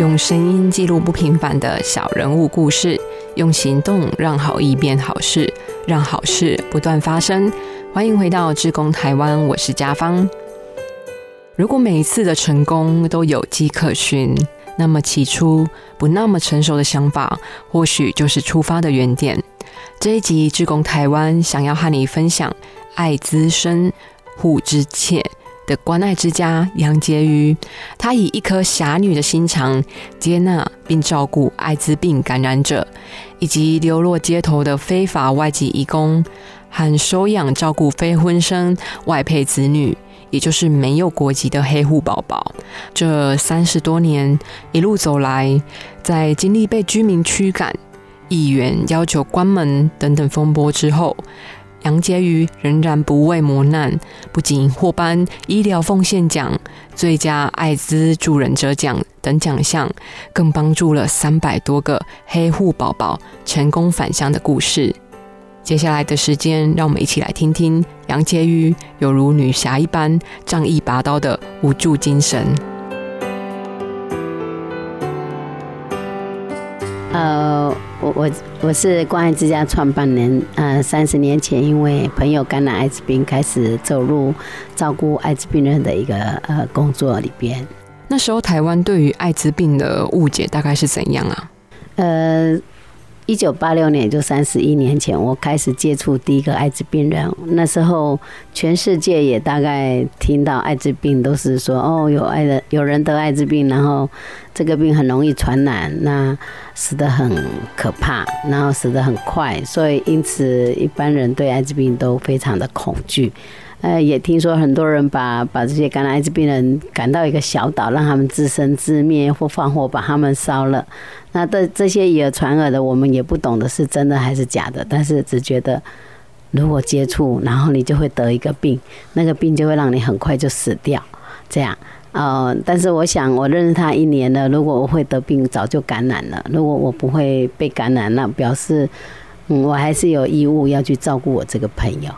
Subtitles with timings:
[0.00, 2.98] 用声音记录不平凡的小人物故事，
[3.34, 5.52] 用行动让好意变好事，
[5.86, 7.52] 让好事不断发生。
[7.92, 10.26] 欢迎回到志工台湾，我是家芳。
[11.54, 14.34] 如果每一次的成功都有迹可循，
[14.78, 15.68] 那么起初
[15.98, 17.38] 不那么成熟的想法，
[17.70, 19.38] 或许就是出发的原点。
[20.00, 22.50] 这一集志工台湾想要和你分享
[22.94, 23.92] 爱滋深，
[24.38, 25.22] 护之切。
[25.70, 27.56] 的关爱之家杨婕妤，
[27.96, 29.80] 她以一颗侠女的心肠，
[30.18, 32.84] 接纳并照顾艾滋病感染者，
[33.38, 36.24] 以及流落街头的非法外籍移工，
[36.68, 39.96] 和收养照顾非婚生外配子女，
[40.30, 42.52] 也就是没有国籍的黑户宝宝。
[42.92, 44.36] 这三十多年
[44.72, 45.62] 一路走来，
[46.02, 47.72] 在经历被居民驱赶、
[48.28, 51.16] 议员要求关门等等风波之后。
[51.82, 53.98] 杨婕妤仍然不畏磨难，
[54.32, 56.58] 不仅获颁医疗奉献奖、
[56.94, 59.90] 最佳艾滋助人者奖等奖项，
[60.32, 64.94] 更帮助了三百多个黑户宝宝成功返乡的故事。
[65.62, 72.46] 接下来的时间，让我们一起来听听杨婕妤有如女侠一般仗义拔刀的无助精神。
[77.12, 77.74] 呃。
[78.00, 78.30] 我我
[78.62, 84.32] 我是关爱之家创办人，呃，三十年前因为朋友感染艾滋病，开始走入
[84.74, 86.16] 照顾艾滋病人的一个
[86.48, 87.66] 呃工作里边。
[88.08, 91.50] 那时候台湾对于艾滋病的误解大概是怎样啊？
[91.96, 92.58] 呃。
[93.30, 97.32] 一九八六年，也就三十一年前，我开始接触第一个艾滋病人。
[97.46, 98.18] 那时候，
[98.52, 104.10] 全世界也大概听到艾滋病，都是说哦，有爱的有人得艾滋病，然后
[104.52, 106.36] 这个病很容易传染，那
[106.74, 107.32] 死得很
[107.76, 113.32] 可怕，然后死得很快，所以因此一般人对艾滋病都非常的恐惧。
[113.82, 120.86] 呃，也听说很多人把把这些感染艾滋病人赶到一个小岛，让他们自生自灭，或放火把他们烧了。
[121.32, 125.82] 那这这些以讹传讹的，我们也不懂得是真的还是假的，但是只觉得
[126.50, 128.78] 如果接触，然后你就会得一个病，
[129.14, 131.02] 那个病就会让你很快就死掉。
[131.48, 131.76] 这样，
[132.12, 136.44] 呃，但是我想，我认识他一年了，如果我会得病，早就感染了。
[136.50, 138.86] 如果我不会被感染，那表示，
[139.48, 142.10] 嗯，我还是有义务要去照顾我这个朋友。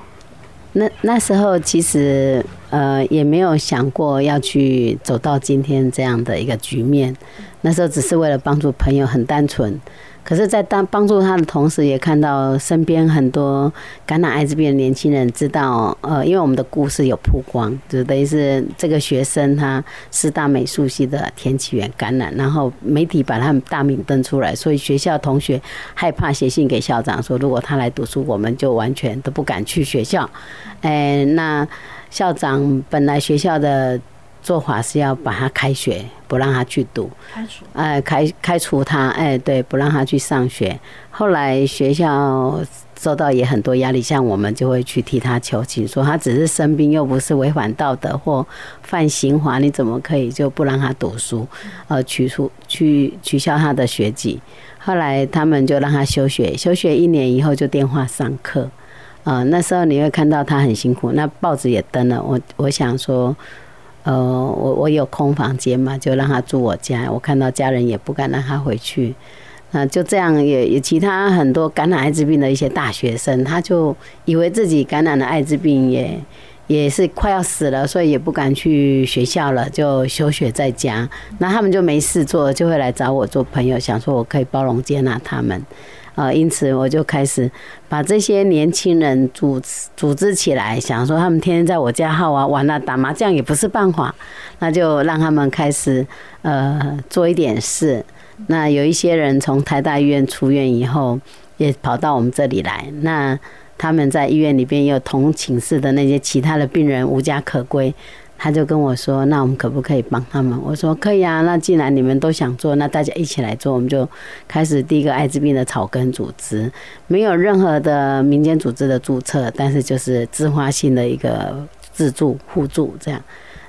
[0.75, 7.15] 那那时候其实呃也没有想过要去走到今天这样的一个局面，
[7.61, 9.79] 那时候只是为了帮助朋友，很单纯。
[10.25, 13.71] 可是，在当帮助他的同时，也看到身边很多
[14.07, 25.61] 感染艾滋病的年轻人知道，呃，因为我们的故事有曝光，就等于是这个学生他师大美术系的田启源感染，然后媒体把他们大名登出来，所以学校同学
[25.93, 30.31] 害怕写信给校长说，如果他来读书，我们就完全都不敢去学校。
[30.83, 31.67] 哎，那
[32.11, 34.01] 校长本来学校的。
[34.43, 40.77] 做法是要把他开学，不让他去读，开除，哎，开开除他，哎，对，不让他去上学。
[41.11, 42.61] 后来学校
[42.99, 48.45] 受到也很多压力，像我们就会去替他求情，说他只是生病，又不是违反道德或
[48.83, 51.47] 犯刑法，你怎么可以就不让他读书？
[51.87, 54.41] 呃，取出去取消他的学籍。
[54.79, 58.69] 后来他们就让他休学，休学一年以后就电话上课。
[59.23, 62.21] 呃，那时候你会看到他很辛苦，那报纸也登了。
[62.21, 63.37] 我我想说。
[64.05, 67.09] 呃，我我有空房间嘛，就让他住我家。
[67.11, 69.15] 我看到家人也不敢让他回去，
[69.71, 76.19] 那就这样也也其他很多感染艾滋病的一些大学生，他就以为自己感染了艾滋病，也
[76.67, 81.09] 也是快要死了，所以也不敢去学校了，就休学在家。
[81.39, 85.65] 那他们就没事做，就会来找我做朋友，想说我可以包容接纳他们。
[86.15, 87.51] 呃，因此我就开始
[87.89, 89.61] 把这些年轻人组
[89.97, 94.15] 组织起来，想说他们天天在我家好啊，玩啊，打麻将也不是办法，
[94.59, 96.07] 那就让他们开始
[96.43, 98.05] 呃做一点事。
[98.49, 101.19] 那有一些人从台大医院出院以后，
[101.57, 102.87] 也跑到我们这里来。
[103.01, 103.39] 那
[103.79, 107.93] 他们在医院里边有同寝室的那些其他的病人无家可归。
[108.45, 113.73] 他就跟我说：“那我们可不可以帮他们？”我说：“可以啊。”那既然你们都想做，那大家一起来做。
[113.73, 114.09] 我们就
[114.49, 116.69] 开始第一个艾滋病的草根组织，
[117.07, 123.23] 没有任何的民间组织的注册，但是就是自发性的一个自助互助这样。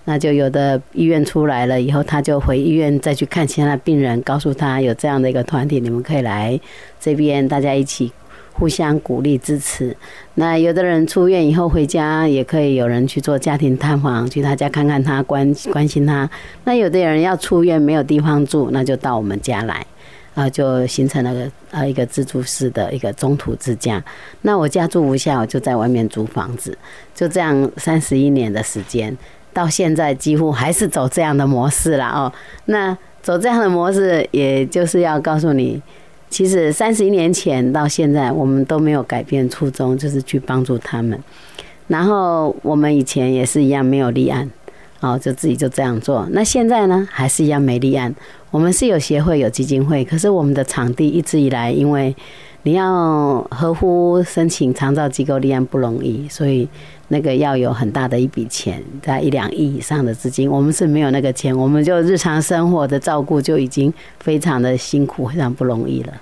[0.05, 6.59] 那就有的医院出来了以后，他就回医院再去看其他的病人，告诉他有这样的一个团体，你们可以来
[6.99, 8.11] 这边，大家一起。
[8.53, 9.95] 互相鼓励支持，
[10.35, 16.29] 那有的人出院以后回家，也可以有人去做家庭探访，去他家看看他，关关心他。
[16.63, 19.85] 那有的人要出院没有地方住，那就到我们家来，
[20.35, 24.01] 啊，就形成了个呃一个自助式的一个中途之家。
[24.43, 26.77] 那我家住不下，我就在外面租房子，
[27.15, 29.17] 就这样三十一年的时间，
[29.51, 32.31] 到现在几乎还是走这样的模式了哦。
[32.65, 32.95] 那。
[33.23, 35.81] 走这样的模式，也就是要告诉你，
[36.33, 41.17] 其实三十一年前到现在，我们都没有改变初衷，就是去帮助他们。
[41.87, 44.49] 然后我们以前也是一样没有立案，
[44.99, 46.27] 然后，就自己就这样做。
[46.31, 48.11] 那现在呢，还是一样没立案。
[48.49, 52.15] 我们是有协会有基金会，可是我们的场地一直以来，因为
[52.65, 56.67] 你要合乎申请长照机构立案不容易，所以
[57.09, 66.13] 那个要有很大的一笔钱，在一两亿以上的资金，我们是没有那个钱，我们就日常生活的照顾就已经非常的辛苦，非常不容易了。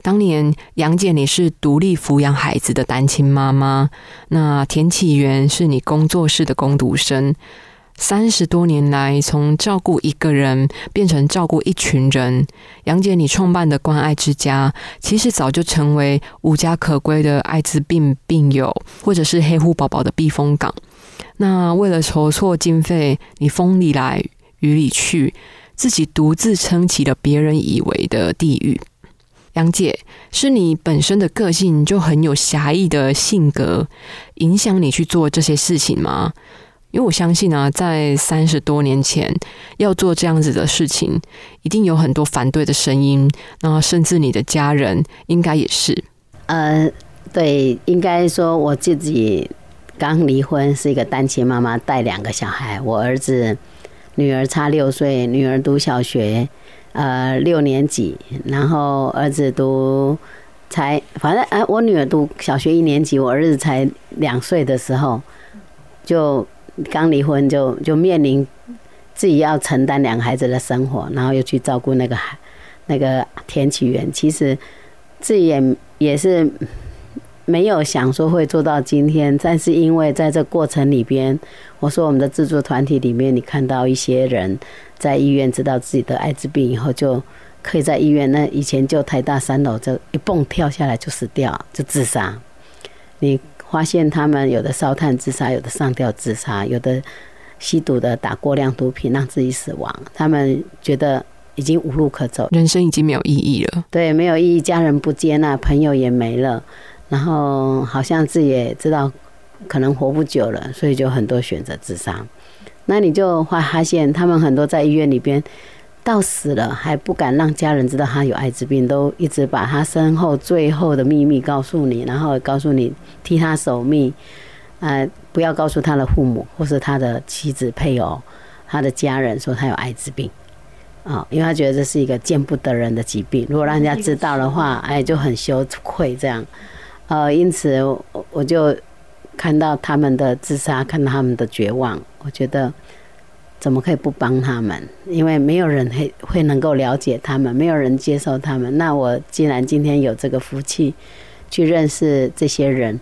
[0.00, 3.90] 当年杨姐你是独立抚养孩子的单亲妈妈，
[4.28, 7.34] 那田启源是你工作室的工读生。
[8.00, 12.46] 三十多年来，从照顾一个人变成照顾一群人。
[12.84, 18.72] 杨姐，你创办的关爱之家，其实早就成为无家可归的艾滋病病友，
[19.02, 20.72] 或者是黑户宝宝的避风港。
[21.38, 24.24] 那为了筹措经费，你风里来
[24.60, 25.34] 雨里去，
[25.74, 28.80] 自己独自撑起了别人以为的地狱。
[29.54, 29.98] 杨姐，
[30.30, 33.88] 是你本身的个性就很有侠义的性格，
[34.36, 36.32] 影响你去做这些事情吗？
[36.90, 39.30] 因为我相信啊，在三十多年前
[39.76, 41.20] 要做这样子的事情，
[41.60, 43.30] 一定有很多反对的声音，
[43.60, 46.02] 然后甚至你的家人应该也是。
[46.46, 46.90] 呃，
[47.30, 49.50] 对，应该说我自己
[49.98, 52.80] 刚离婚，是一个单亲妈妈，带两个小孩。
[52.80, 53.54] 我儿子、
[54.14, 56.48] 女儿差六岁，女儿读小学，
[56.92, 60.16] 呃，六年级，然后儿子读
[60.70, 63.86] 才，反正哎，我女儿读小学一年级，我儿子才
[64.16, 65.20] 两岁的时候
[66.02, 66.46] 就。
[66.90, 68.46] 刚离婚就就面临
[69.14, 72.38] 自己要承担两个孩子的生活，然后又去照顾那个孩
[72.86, 74.10] 那个田启源。
[74.12, 74.56] 其实
[75.20, 76.48] 自己也也是
[77.44, 81.38] 没有想说会做到今天，但是因为在这过程里边，
[81.80, 84.58] 我说我们的自助团体里面，你看到一些人
[84.98, 87.22] 在医院知道自己得艾滋病以后，就
[87.62, 92.40] 可以在医院那以前就台大三楼就一蹦跳下来就死掉，就自杀。
[93.18, 93.40] 你。
[93.70, 97.02] 发现他们有的烧炭自杀，有的上吊自杀，有的
[97.58, 99.94] 吸毒的打过量毒品让自己死亡。
[100.14, 101.24] 他们觉得
[101.54, 103.84] 已经无路可走，人生已经没有意义了。
[103.90, 106.62] 对，没有意义，家人不接纳，朋友也没了，
[107.08, 109.10] 然后好像自己也知道
[109.66, 112.24] 可能活不久了，所以就很多选择自杀。
[112.86, 115.42] 那你就会发现，他们很多在医院里边。
[116.08, 122.90] 到死了还不敢让家人知道他有艾滋病，都一直把他身后最后的秘密告诉你，然后告诉你
[123.22, 124.10] 替他守密，
[124.80, 128.18] 呃，不要告诉他的父母或是他的妻子、配偶、
[128.66, 130.30] 他的家人说他有艾滋病，
[131.04, 136.42] 啊，因为他觉得这是一个见不得人的疾病，如果让人家知道的话，哎，就很羞愧这样，
[137.08, 137.78] 呃，因此
[138.30, 138.74] 我就
[139.36, 142.72] 看到他们的自杀，看到他们的绝望，我觉得。
[143.60, 144.80] 怎么可以不帮他们？
[145.06, 148.78] 因为没有人会会能够了解他们，没有人接受他们。
[148.78, 150.94] 那我既然今天有这个福气，
[151.50, 152.98] 去认识这些人，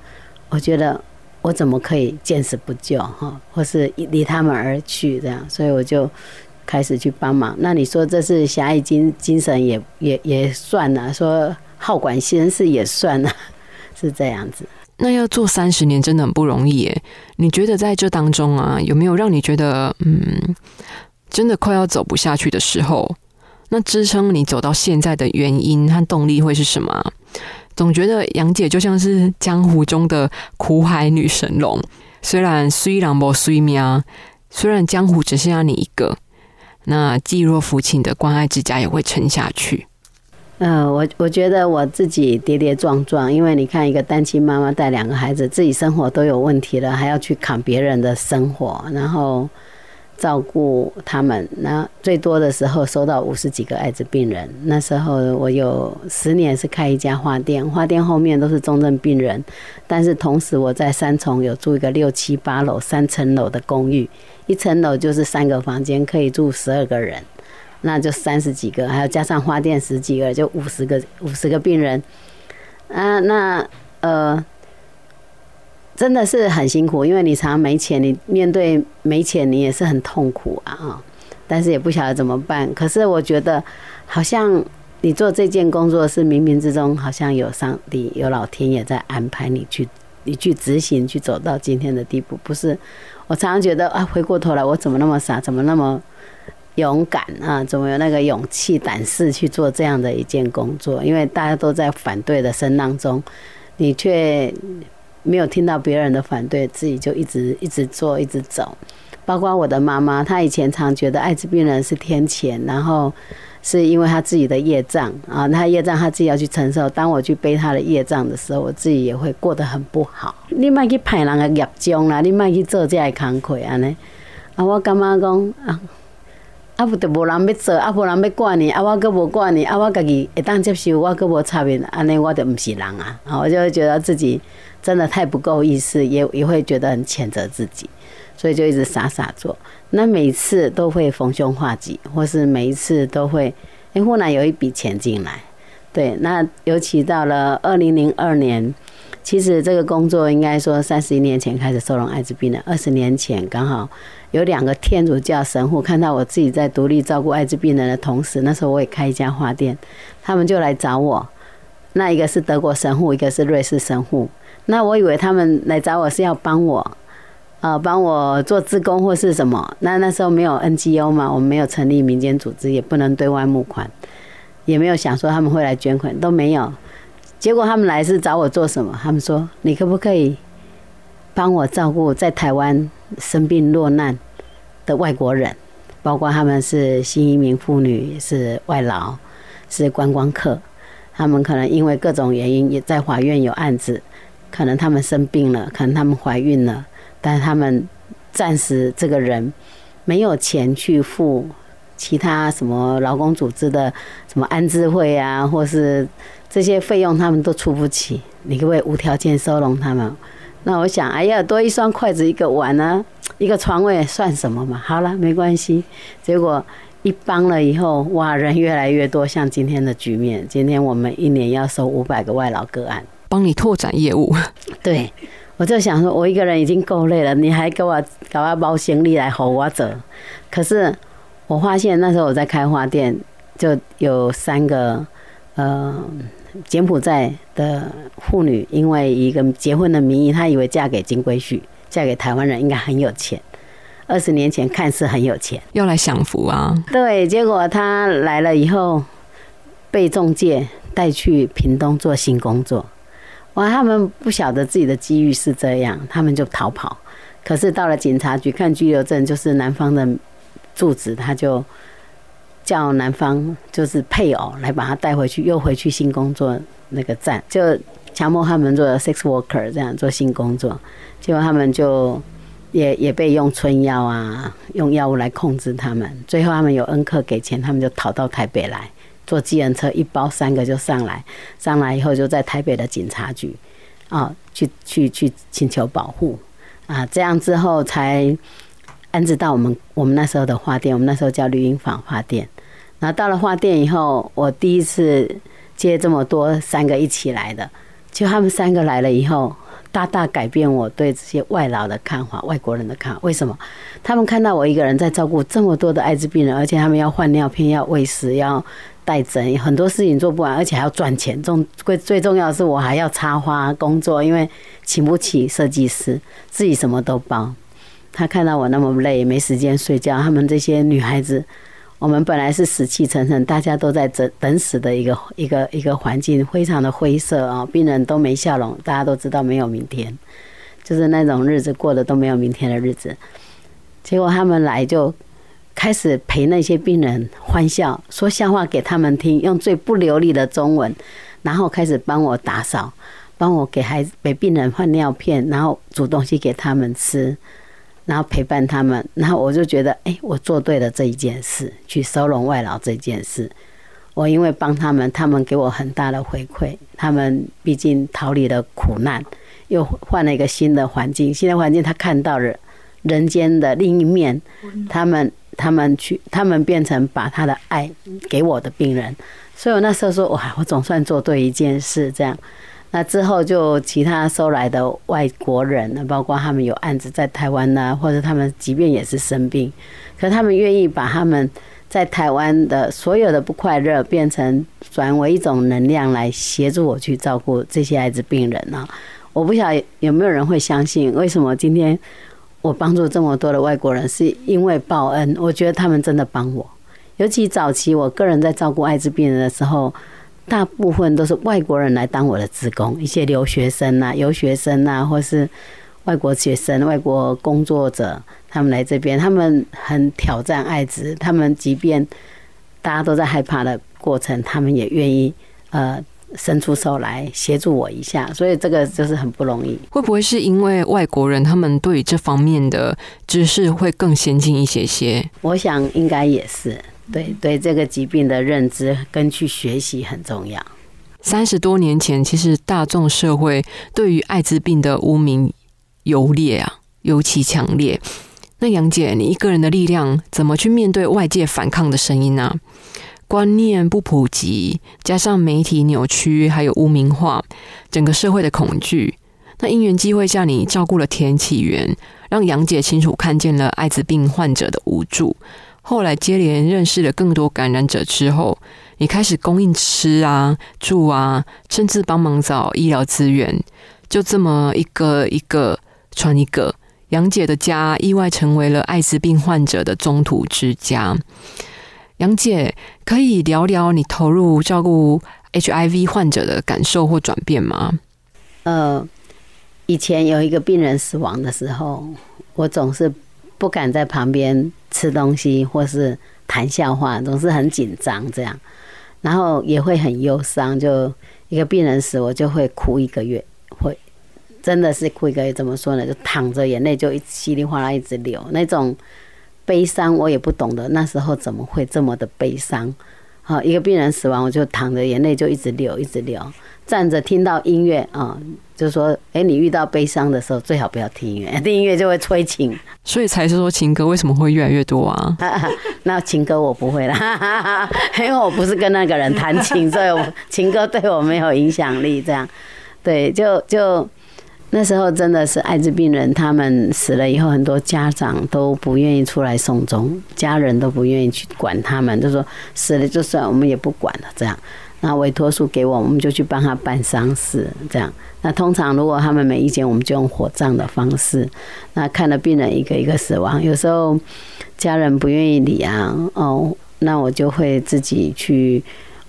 [0.48, 0.98] 我觉得
[1.42, 5.44] 我怎么可以见死不救哈，或是离他们而去这样？
[5.48, 6.10] 所以我就
[6.64, 7.54] 开始去帮忙。
[7.58, 13.30] 那你说这是侠义精精神也也也算了，说好管闲事也算了，
[13.94, 14.64] 是这样子。
[14.98, 17.02] 那要做三十年真的很不容易耶。
[17.36, 20.54] 你觉得在这当中啊，有没有让你觉得嗯，
[21.28, 23.14] 真的快要走不下去的时候？
[23.68, 27.12] 那支撑你走到现在的原因和动力会是什么？
[27.74, 31.78] 总觉得杨姐就像是江湖中的苦海女神龙，
[32.22, 34.02] 虽然虽然不虽命，
[34.48, 36.16] 虽然江湖只剩下你一个，
[36.84, 39.88] 那济弱扶倾的关爱之家也会撑下去。
[40.58, 49.46] 嗯，我我觉得我自己跌跌撞撞，因为你看一个单亲妈妈带两个孩子，自己生活都有问题了，还要去扛别人的生活，然后
[50.16, 51.46] 照顾他们。
[51.58, 54.48] 那最多的时候收到五十几个艾滋病人。
[54.64, 59.44] 那时候我有十年是开一家花店，花店后面都是重症病人，
[59.86, 64.08] 但是同时我在三重有住一个六七八楼三层楼的公寓，
[64.46, 67.22] 一层楼就是三个房间，可以住十二个人。
[67.82, 72.02] 那就三十几个，还要加上花店十几个，就五十个五十个病人。
[72.88, 73.68] 啊，那
[74.00, 74.44] 呃，
[75.96, 81.02] 真的是很辛苦，因为你常常没钱，你面对没钱，你也是很痛苦啊啊！
[81.48, 82.72] 但是也不晓得怎么办。
[82.74, 83.62] 可是我觉得，
[84.06, 84.64] 好像
[85.00, 89.88] 你做这件工作是冥冥之中，好像有上帝、有老天爷在安排你去，
[90.24, 92.38] 你去执行，去走到今天的地步。
[92.42, 92.78] 不是，
[93.26, 96.00] 我常常觉得啊，回过头来，我怎么那么傻，怎么那么……
[96.76, 101.02] 勇敢啊，怎么有那个勇气、胆识去做这样的一件工作？
[101.02, 103.22] 因为大家都在反对的声浪中，
[103.78, 104.52] 你却
[105.22, 108.76] 没有听到别人的反对，自己就一直一直做，一直走。
[109.24, 113.12] 包括我的妈妈，她以前常觉得艾滋病人是天谴，然后
[113.62, 116.88] 是因为她自己的业障啊，她业障她自己要去承受。
[116.90, 120.32] 当我去背她的业障的时候，我自己也会过得很不好。
[120.50, 123.96] 你莫去派人的业障啦，你莫去做这个工课安尼。
[124.54, 125.80] 啊，我感觉讲啊。
[126.76, 133.18] 啊，不得无人要做，啊，无人要管你，啊，我搁无管你，啊，我家己会当接受，我搁无插面，安尼我就毋是人啊！
[133.24, 134.38] 啊，我就会觉得自己
[134.82, 137.88] 真的太不够意思，也也会觉得很谴责自己，
[138.36, 139.56] 所以就一直傻傻做。
[139.90, 143.54] 那每次都会逢凶化吉，或是每一次都会，
[143.94, 145.40] 哎，忽然有一笔钱进来，
[145.94, 148.74] 对，那尤其到了二零零二年。
[149.26, 153.90] 其实这个工作应该说三十一年前开始收容艾滋病的，二十年前刚好
[154.30, 159.76] 有两个天主教神父看到我自己在独立照顾艾滋病人的同时，那时候我也开一家花店，
[160.22, 161.28] 他们就来找我。
[161.94, 164.28] 那一个是德国神父，一个是瑞士神父。
[164.66, 166.96] 那我以为他们来找我是要帮我，
[167.62, 169.76] 呃，帮我做志工或是什么。
[169.80, 173.90] 那那时候没有 NGO 嘛，我们没有成立民间组织，也不能对外募款，
[174.66, 176.72] 也没有想说他们会来捐款，都没有。
[177.38, 178.98] 结果他们来是找我做什么？
[179.00, 180.36] 他们说：“你可不可以
[181.34, 184.18] 帮我照顾在台湾生病落难
[184.84, 185.54] 的外国人？
[186.02, 189.14] 包括他们是新移民妇女，是外劳，
[189.68, 190.58] 是观光客。
[191.14, 194.00] 他们可能因为各种原因也在法院有案子，
[194.50, 196.84] 可能他们生病了，可能他们怀孕了，
[197.20, 197.86] 但他们
[198.32, 199.52] 暂时这个人
[200.04, 201.46] 没有钱去付
[201.96, 203.92] 其他什么劳工组织的
[204.26, 206.08] 什么安置会啊，或是。”
[206.56, 210.10] 这些费用他们都出不起，你可不可以无条件收容他们？
[210.64, 213.04] 那我想，哎呀，多一双筷子一个碗呢，
[213.36, 214.80] 一个床位算什么嘛？
[214.82, 215.84] 好了，没关系。
[216.22, 216.64] 结果
[217.02, 220.46] 一帮了以后，哇，人越来越多，像今天的局面。
[220.48, 224.34] 今天我们一年要收五百个外劳个案，帮你拓展业务。
[224.82, 225.12] 对，
[225.58, 229.86] 我就想说，我一个人已经够累了，你还给我搞我包行李来吼我走。
[230.50, 230.96] 可是
[231.48, 233.14] 我发现那时候我在开花店，
[233.58, 235.06] 就有三个，
[235.56, 236.30] 嗯。
[236.64, 241.60] 柬埔寨的妇女因为一个结婚的名义，她以为嫁给金龟婿，
[241.90, 243.40] 嫁给台湾人应该很有钱。
[244.06, 246.74] 二十年前看似很有钱，要来享福啊。
[246.92, 249.02] 对，结果她来了以后，
[249.90, 252.86] 被中介带去屏东做新工作。
[253.54, 256.96] 哇，他们不晓得自己的机遇是这样，他们就逃跑。
[257.44, 260.06] 可是到了警察局看拘留证，就是男方的
[260.74, 261.64] 住址，他就。
[262.66, 266.58] 叫男方就是配偶来把他带回去，又回去新工作
[266.88, 267.60] 那个站，就
[268.12, 270.78] 强迫他们做 sex worker 这样做新工作，
[271.20, 272.20] 结果他们就
[272.72, 276.10] 也也被用春药啊，用药物来控制他们。
[276.26, 278.90] 最后他们有恩客给钱，他们就逃到台北来，
[279.26, 281.24] 坐计程车一包三个就上来，
[281.60, 283.54] 上来以后就在台北的警察局
[284.08, 286.36] 啊，去去去请求保护
[286.88, 288.36] 啊，这样之后才
[289.12, 292.48] 安置到我们我们那时候的花店，我们那时候叫绿荫坊花店。
[292.98, 295.28] 然后到了花店以后，我第一次
[295.76, 297.68] 接这么多三个一起来的，
[298.10, 299.54] 就他们三个来了以后，
[299.92, 303.20] 大大改变我对这些外劳的看法，外国人的看法。
[303.22, 303.56] 为什么？
[304.02, 308.64] 他们看到我一个人在照顾这么多的艾滋病人，而且他们要换尿片、要喂食、要
[309.04, 311.40] 带针，很多事情做不完，而且还要赚钱。
[311.42, 314.48] 重最最重要的是，我还要插花工作，因为
[314.84, 317.52] 请不起设计师，自己什么都包。
[318.10, 321.44] 他看到我那么累，没时间睡觉，他们这些女孩子。
[321.98, 330.16] 我们本来是死气沉沉，大家都在等等死的一个一个一个环境，非常的灰色啊，病人都没笑容，大家都知道没有明天，
[330.84, 333.16] 就是那种日子过得都没有明天的日子。
[334.04, 335.12] 结果他们来就
[335.74, 340.94] 开始陪那些病人欢笑，说笑话给他们听，用最不流利的中文，
[341.40, 342.92] 然后开始帮我打扫，
[343.38, 347.34] 帮我给孩子给病人换尿片，然后煮东西给他们吃。
[348.06, 353.50] 然后陪伴他们，然后我就觉得，哎，我做对了这一件事，去收容外劳这件事。
[354.14, 356.74] 我因为帮他们，他们给我很大的回馈。
[356.96, 359.22] 他们毕竟逃离了苦难，
[359.68, 362.54] 又换了一个新的环境，新的环境他看到了
[363.02, 364.40] 人间的另一面。
[364.88, 367.90] 他们，他们去，他们变成把他的爱
[368.30, 369.14] 给我的病人。
[369.54, 372.38] 所以我那时候说，哇，我总算做对一件事，这样。
[372.96, 379.70] 那之后就其他收来的外国人，包括他们有案子在台湾呢，或者他们即便也是生病，
[380.18, 381.50] 可他们愿意把他们
[381.90, 388.88] 在台湾的所有的不快乐变成转为一种能量来协助我去照顾这些艾滋病人呢？
[389.34, 391.98] 我不晓得有没有人会相信，为什么今天
[392.62, 395.36] 我帮助这么多的外国人，是因为报恩？
[395.38, 396.66] 我觉得他们真的帮我，
[397.18, 399.92] 尤其早期我个人在照顾艾滋病人的时候。
[400.48, 405.48] 大部分都是外国人来当我的职工，一些留学生呐、游学生呐，或是
[406.04, 412.06] 外国学生、外国工作者，他们来这边，他们很挑战艾滋，他们即便
[412.80, 415.34] 大家都在害怕的过程，他们也愿意
[415.70, 416.02] 呃
[416.36, 419.76] 伸出手来协助我一下，所以这个就是很不容易。
[419.90, 425.28] 会不会是因为外国人他们对这方面的知识会更先进一些些？
[425.40, 426.80] 我想应该也是，
[427.12, 430.64] 对对，这个疾病的认知跟去学习很重要。
[431.20, 435.52] 三十多年前，其实大众社会对于艾滋病的污名
[436.04, 438.00] 尤烈啊，尤其强烈。
[438.60, 442.54] 那杨姐，你一个人的力量怎么去面对外界反抗的声音呢？
[443.28, 447.42] 观念不普及，加上媒体扭曲，还有污名化，
[447.90, 449.16] 整个社会的恐惧。
[449.58, 451.96] 那因缘机会下，你照顾了田启源，
[452.30, 455.36] 让杨姐清楚看见了艾滋病患者的无助。
[455.88, 458.58] 后来接连认识了更多感染者之后。
[458.98, 463.62] 你开始供应吃啊、住啊，甚至帮忙找医疗资源，
[464.08, 465.78] 就这么一个一个
[466.12, 466.74] 传一个。
[467.10, 471.14] 杨姐的家意外成为了艾滋病患者的中途之家。
[472.16, 472.74] 杨姐，
[473.04, 475.20] 可以聊聊你投入照顾
[475.52, 477.98] HIV 患者的感受或转变吗？
[478.62, 479.06] 呃，
[479.84, 482.08] 以前有一个病人死亡的时候，
[482.54, 483.12] 我总是
[483.58, 488.58] 不敢在旁边吃东西或是谈笑话，总是很紧张这样。
[489.22, 491.12] 然后也会很忧伤，就
[491.48, 493.44] 一个病人死，我就会哭一个月，
[493.80, 493.98] 会
[494.62, 495.52] 真的是哭一个月。
[495.52, 496.06] 怎么说呢？
[496.06, 498.94] 就躺着，眼泪就一稀里哗啦一直流，那种
[499.64, 500.88] 悲伤我也不懂得。
[500.90, 502.94] 那时候怎么会这么的悲伤？
[503.48, 506.40] 好，一个病人死亡，我就躺着，眼泪就一直流，一直流。
[506.84, 508.36] 站着听到音乐啊，
[508.76, 515.36] 就说：“哎，你遇到悲伤的时候，最好不要听音乐， 听音乐就会催情。”所以才是说情歌为什么会越来越多啊？
[516.02, 517.88] 那情歌我不会啦，
[518.18, 522.20] 因为我不是跟那个人弹琴，所以我情歌对我没有影响力。
[522.20, 522.48] 这样，
[523.02, 524.08] 对，就就
[524.70, 534.28] 那时候真的是艾滋病人，他们死了以后，很多家长都不愿意出来送终，家人都不愿意去管他们，就说死了就算，我们也不管了。
[534.34, 534.58] 这样。
[535.00, 538.12] 那委托书给我，我们就去帮他办丧事，这样。
[538.42, 541.48] 那通常如果他们没意见，我们就用火葬的方式。
[541.94, 544.18] 那看了病人一个一个死亡，有时候
[544.76, 548.82] 家人不愿意理啊，哦，那我就会自己去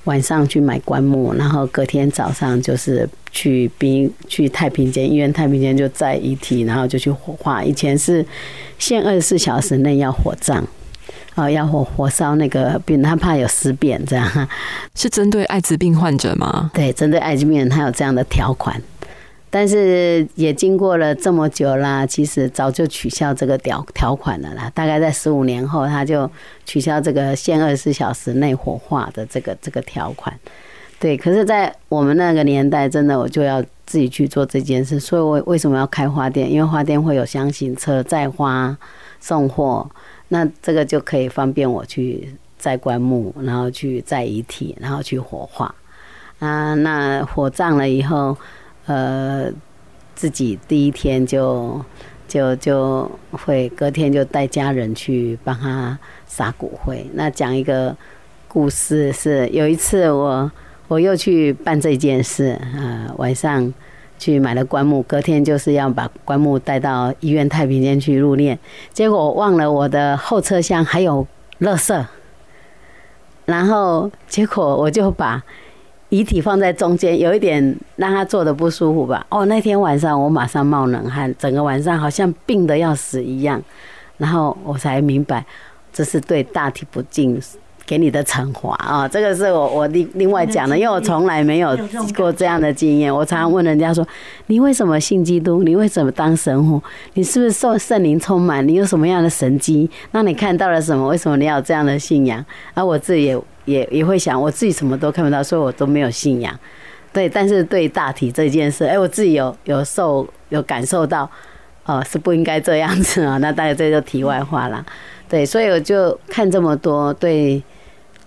[0.07, 7.63] 晚上去买棺木，然后隔天早上就是去殡去太平间医院太平间就载遗体，然后就去火化。
[7.63, 8.25] 以前是
[8.79, 10.65] 限二十四小时内要火葬。
[11.35, 14.49] 哦，要火火烧那个病，他怕有尸变，这样
[14.95, 16.71] 是针对艾滋病患者吗？
[16.73, 18.81] 对，针对艾滋病人，他有这样的条款。
[19.49, 24.71] 但是也经过了这么久啦，其实早就取消这个条条款了啦。
[24.75, 26.29] 大概在十五年后，他就
[26.65, 30.37] 取消这个限二十四小时内火化的这个这个条款。
[30.99, 34.99] 对，可是，在我们那个年代，真的我就要自己去做这件事。
[34.99, 36.51] 所以我为什么要开花店？
[36.51, 38.75] 因为花店会有箱型车载花
[39.19, 39.87] 送货。
[40.29, 45.73] 那这个就可以方便我去载棺木，然后去载遗体，然后去火化
[46.39, 46.73] 啊。
[46.73, 48.35] 那火葬了以后，
[48.87, 49.49] 呃，
[50.15, 51.79] 自己第一天就
[52.27, 57.05] 就就会隔天就带家人去帮他撒骨灰。
[57.13, 57.95] 那讲一个
[58.47, 60.51] 故事，是有一次我
[60.87, 63.73] 我又去办这件事啊，晚上。
[64.19, 68.57] 去买了棺木，隔天就是要把棺木带到医院太平间去入殓。
[68.91, 71.27] 结果我忘了我的后车厢还有
[71.59, 72.03] 垃圾，
[73.45, 75.43] 然后结果我就把
[76.09, 79.25] 遗体放在中间，有一点让他坐的不舒服吧。
[79.29, 83.61] 哦，那天晚上我马上冒冷汗，整个晚上好像病的要死一样。
[84.17, 85.45] 然后我才明白，
[85.91, 87.39] 这是对大体不敬。
[87.85, 91.69] 给你的惩罚啊，这个是我我另另外讲的，因为我从来没有
[92.17, 93.15] 过这样的经验。
[93.15, 94.05] 我常常问人家说
[94.47, 95.63] ：“你为什么信基督？
[95.63, 96.83] 你为什么当神父？
[97.13, 98.67] 你是不是受圣灵充满？
[98.67, 99.89] 你有什么样的神迹？
[100.11, 101.07] 那你看到了什么？
[101.07, 106.51] 为什么你要有这样的信仰？”而我自己也也也会想，我自己什么都看不到，所以我都没有信仰。
[107.13, 111.29] 对，但是对大体这件事，哎，我自己有有受有感受到，
[111.85, 113.37] 哦，是不应该这样子啊。
[113.37, 114.83] 那大概这就题外话了。
[115.29, 117.61] 对，所以我就看这么多对。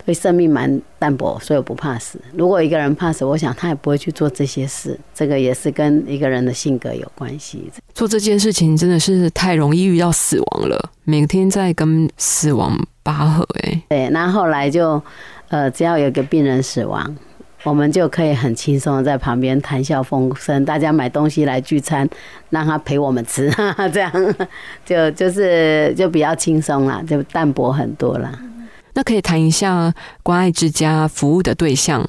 [0.05, 2.21] 对生命蛮淡薄，所以我不怕死。
[2.33, 4.99] 如果一个人怕死，我想他也不会去做这些事。
[5.15, 7.71] 这个也是跟一个人的性格有关系。
[7.95, 13.47] 做这件事情真的是太容易遇到死亡了，每天在跟死亡拔河。
[13.63, 15.03] 哎，对，那后来就，
[15.49, 17.17] 呃，只要有个病人死亡，
[17.65, 22.09] 我们就可以很轻松的在旁边谈笑风生，大家买东西来聚餐，
[22.49, 23.51] 让他陪我们吃，
[23.93, 24.11] 这样
[24.85, 28.39] 就就是就比较轻松啦，就淡薄很多了。
[28.94, 32.09] 那可以谈一下关爱之家服务的对象，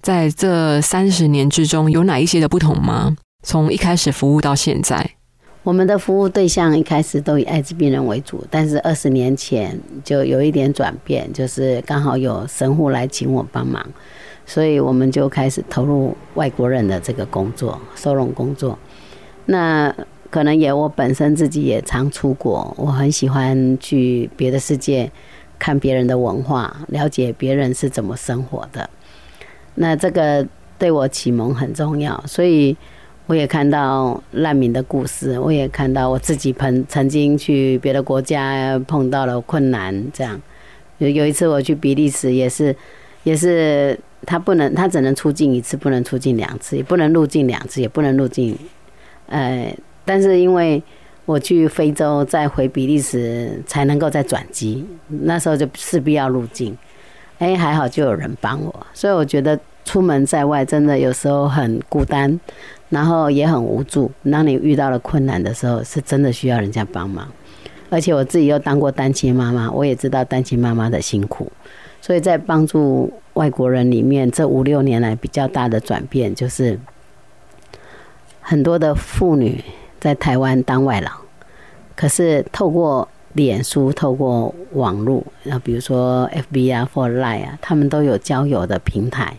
[0.00, 3.16] 在这三十年之中有哪一些的不同吗？
[3.42, 5.10] 从一开始服务到现在，
[5.64, 13.84] 我们的服务对象一开始都以艾滋病人为主，但是二十年前就有一点转变，就是刚好有神户来请我帮忙，
[14.46, 18.78] 所以我们就开始投入外国人的这个工作收容工作。
[19.46, 19.92] 那
[20.30, 25.10] 可能也我本身自己也常出国，我很喜欢去别的世界
[25.62, 28.90] 看别人的文化，了解别人是怎么生活的。
[29.76, 30.44] 那这个
[30.76, 32.76] 对我启蒙很重要，所以。
[33.28, 40.38] 我也看到难民的故事，我也看到我自己曾曾经去别的国家碰到了困难，这样
[40.98, 42.74] 有有一次我去比利时，也是
[43.22, 48.58] 也是他不能他只能出境一次，不能出境两次，也不能入境两次，也不能入境。
[49.28, 50.82] 呃，但是因为
[51.32, 56.76] 我去非洲再回比利时才能够再转机，那时候就势必要入境。
[57.38, 62.38] 哎，还好就有人帮我，所以我觉得出门在外真的有时候很孤单。
[62.92, 64.12] 然后也很无助。
[64.30, 67.26] 当你遇到了困难的时候，是真的需要人家帮忙。
[67.88, 71.50] 而且我自己又当过单亲妈妈，我也知道单亲妈妈的辛苦。
[72.02, 76.78] 所以在帮助外国人里面，这五六年来比较大的转变，就是
[78.42, 79.64] 很多的妇女
[79.98, 81.10] 在台湾当外劳，
[81.94, 89.34] 可是透过脸书、透过网络，那，比如说 FB 啊或 Line 啊，他们都有交友的平台。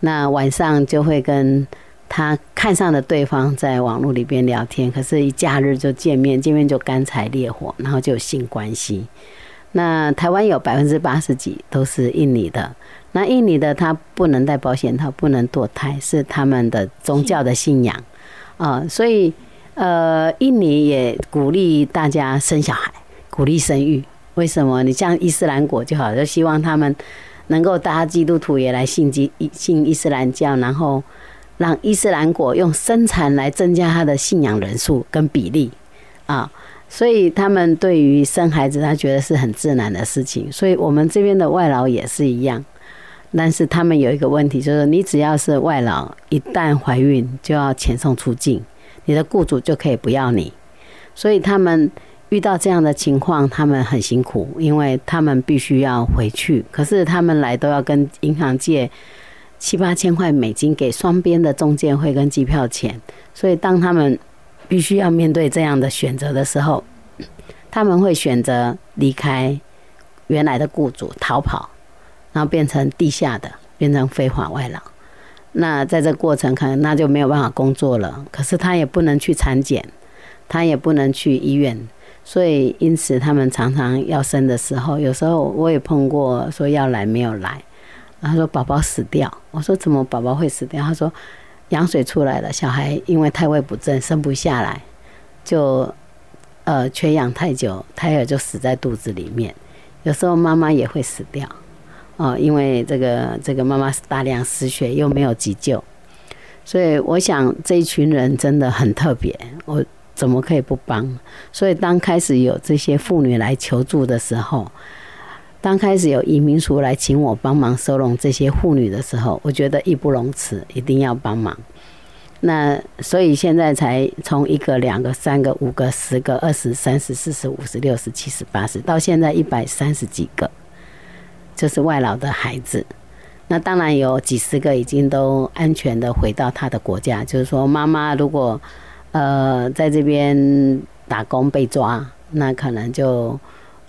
[0.00, 1.66] 那晚上就会跟
[2.08, 9.06] 他看上的对方，在网络里边聊天，可是，一假日就见面，见面就干柴烈火，然后就有性关系。
[9.72, 12.70] 那台湾有百分之八十几都是印尼的，
[13.12, 17.96] 那印尼的他不能戴保险套，不能堕胎，是他们的宗教的信仰
[18.58, 18.84] 啊。
[18.88, 19.32] 所以，
[19.74, 22.92] 呃，印尼也鼓励大家生小孩，
[23.30, 24.02] 鼓励生育。
[24.34, 24.82] 为什么？
[24.82, 26.94] 你像伊斯兰国就好，就希望他们
[27.48, 31.02] 能够大家基督徒也来信基信伊斯兰教，然后。
[31.56, 35.70] 让伊斯兰国用生产来增加他的信仰人数跟比例
[36.26, 36.50] 啊，
[36.88, 40.50] 所以他们对于生孩子，他觉得是很自然的事情。
[40.50, 42.62] 所以我们这边的外劳也是一样，
[43.36, 48.60] 但是他们有一个问题，就是你只要是外劳，一旦怀孕就要遣送出境，
[49.04, 50.52] 你的雇主就可以不要你。
[51.14, 51.90] 所以他们
[52.28, 58.90] 遇到这样的情况，他们很辛苦，因为他们必须要回去，可是他们来都要跟银行借。
[59.56, 63.00] 七八千块美金给双边的中介费跟机票钱，
[63.32, 64.18] 所以当他们
[64.68, 66.84] 必须要面对这样的选择的时候，
[67.70, 69.58] 他们会选择离开
[70.26, 71.70] 原来的雇主逃跑，
[72.32, 74.78] 然后变成地下的，变成非法外劳。
[75.54, 79.84] 那在这过程可能那就没有办法工作了，可是他也不能去产检，
[80.48, 81.88] 他也不能去医院，
[82.22, 87.62] 所以因此他们常常要生的时候，有时候我也碰过说要来没有来。
[88.20, 91.12] 他说：“宝宝死掉。”我说：“怎么宝宝会死掉？”他说
[91.68, 94.80] ：“羊水出来了，小孩因为胎位不正生不下来，
[95.44, 95.92] 就
[96.64, 99.54] 呃缺氧太久，胎儿就死在肚子里面。
[100.04, 101.46] 有时候妈妈也会死掉，
[102.16, 105.82] 哦，因为这个这个妈妈大量失血又没有急救，
[106.64, 111.18] 所以我想这一群人真的很特别，我怎么可以不帮？
[111.52, 114.70] 所以当开始有这些妇女来求助的时候。”
[115.64, 121.56] 刚开始有移民署来请我帮忙收容这些妇女的时候，我觉得义不容辞，一定要帮忙。
[122.40, 130.50] 那所以现在才从一个、两个、三个、五个、十个、二十、三十、四十、五十、六十、七十、八十，到现在一百三十几个，
[131.54, 132.84] 就是外劳的孩子。
[133.48, 137.24] 那当然有几十个已经都安全的回到他的国家。
[137.24, 138.60] 就是说，妈妈如果
[139.12, 143.38] 呃在这边打工被抓，那可能就。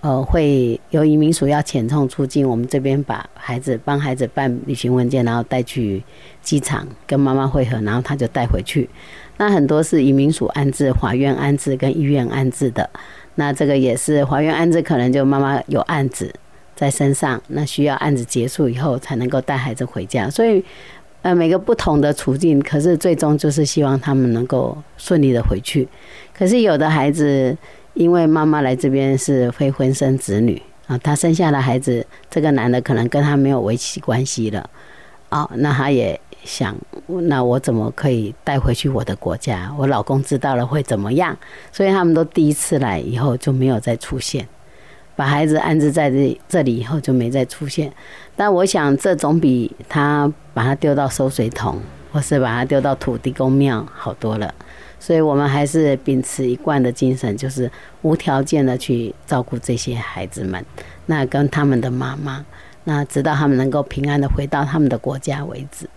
[0.01, 6.04] 呃，会由移民署要遣送出境，我们这边把孩子帮孩子办旅行文件，然后带去
[6.43, 8.88] 机场跟妈妈会合，然后他就带回去。
[9.38, 12.88] 那很多是移民署安置、法院安置跟医院安置的。
[13.34, 16.32] 那这个也是法院安置，可能就妈妈有案子
[16.75, 20.29] 在身上，那需要案子结束以后才能够带孩子回家。
[20.29, 20.63] 所以，
[21.21, 25.88] 呃，每个不同的处境，可是最终就是希望他们能够顺利的回去。
[26.38, 27.57] 可是有的孩子。
[27.95, 34.69] 因为妈妈来这边是非婚生子女啊，她生下的孩子，这个男的可能跟她没有维系关系了，
[35.29, 36.75] 哦，那她也想，
[37.07, 39.73] 那我怎么可以带回去我的国家？
[39.77, 41.38] 我老公知道了会怎么样？
[41.71, 44.45] 所以他们都第一次来以后就没有再出现，
[45.15, 47.91] 把孩子安置在这这里以后就没再出现。
[48.36, 51.80] 但我想这总比他把他丢到收水桶，
[52.12, 54.54] 或是把他丢到土地公庙好多了。
[54.99, 60.65] 所以我们还是秉持一贯的精神，就是无条件的去照顾这些孩子们，
[61.06, 62.43] 那跟他们的妈妈，
[62.86, 65.88] 那直到他们能够平安的回到他们的国家为止。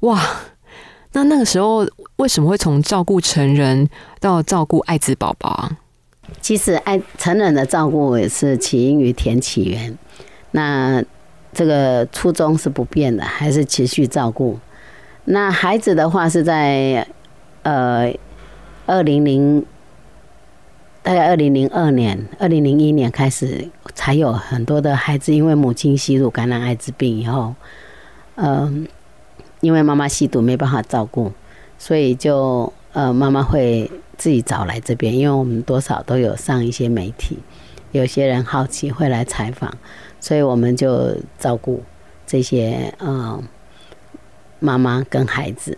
[0.00, 0.20] 哇！
[1.12, 3.88] 那那个时候为什么会从照顾成人
[4.20, 5.70] 到照顾艾滋宝宝？
[6.40, 9.96] 其实爱成人的照顾也是起因于田起源，
[10.50, 11.02] 那
[11.52, 14.58] 这个初衷是不变的，还是持续照顾。
[15.24, 17.06] 那孩子的话是在
[17.62, 18.12] 呃
[18.86, 19.64] 二零零
[21.02, 27.54] 大概二零零二年、二零零一年开始，才有很多的孩子因为母亲吸毒感染艾滋病以后，
[28.36, 28.86] 嗯。
[29.62, 31.32] 因为妈妈吸毒没办法照顾，
[31.78, 37.38] 所以就呃妈妈会自己找来这边，因为我们多少都有上一些媒体，
[37.92, 39.70] 有些人好奇会来采访，
[40.18, 41.82] 所以我们就照顾
[42.26, 43.38] 这些呃
[44.60, 45.76] 妈妈跟孩子。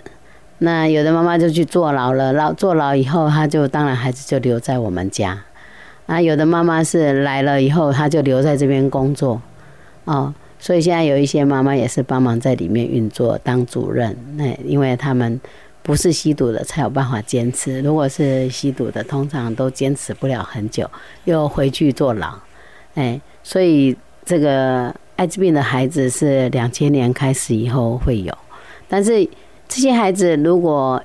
[0.58, 5.42] 那有的妈妈就去坐牢了，牢坐牢以后，她就当然孩子就留在我们家。
[6.06, 9.42] 啊，有的妈妈是来了以后，她就留在这边工作，
[10.04, 10.32] 哦。
[10.60, 15.40] 所以现在有一些妈妈也是帮忙在里面运作当主任，那因为他们
[15.88, 20.86] 不是吸毒的才有办法坚持，如果是吸毒的，通常都坚持不了很久，
[21.24, 22.30] 又回去坐牢。
[22.94, 28.36] 哎，所以这个艾滋病的孩子是两千年开始以后会有，
[28.86, 29.26] 但是
[29.66, 31.02] 这些孩子如果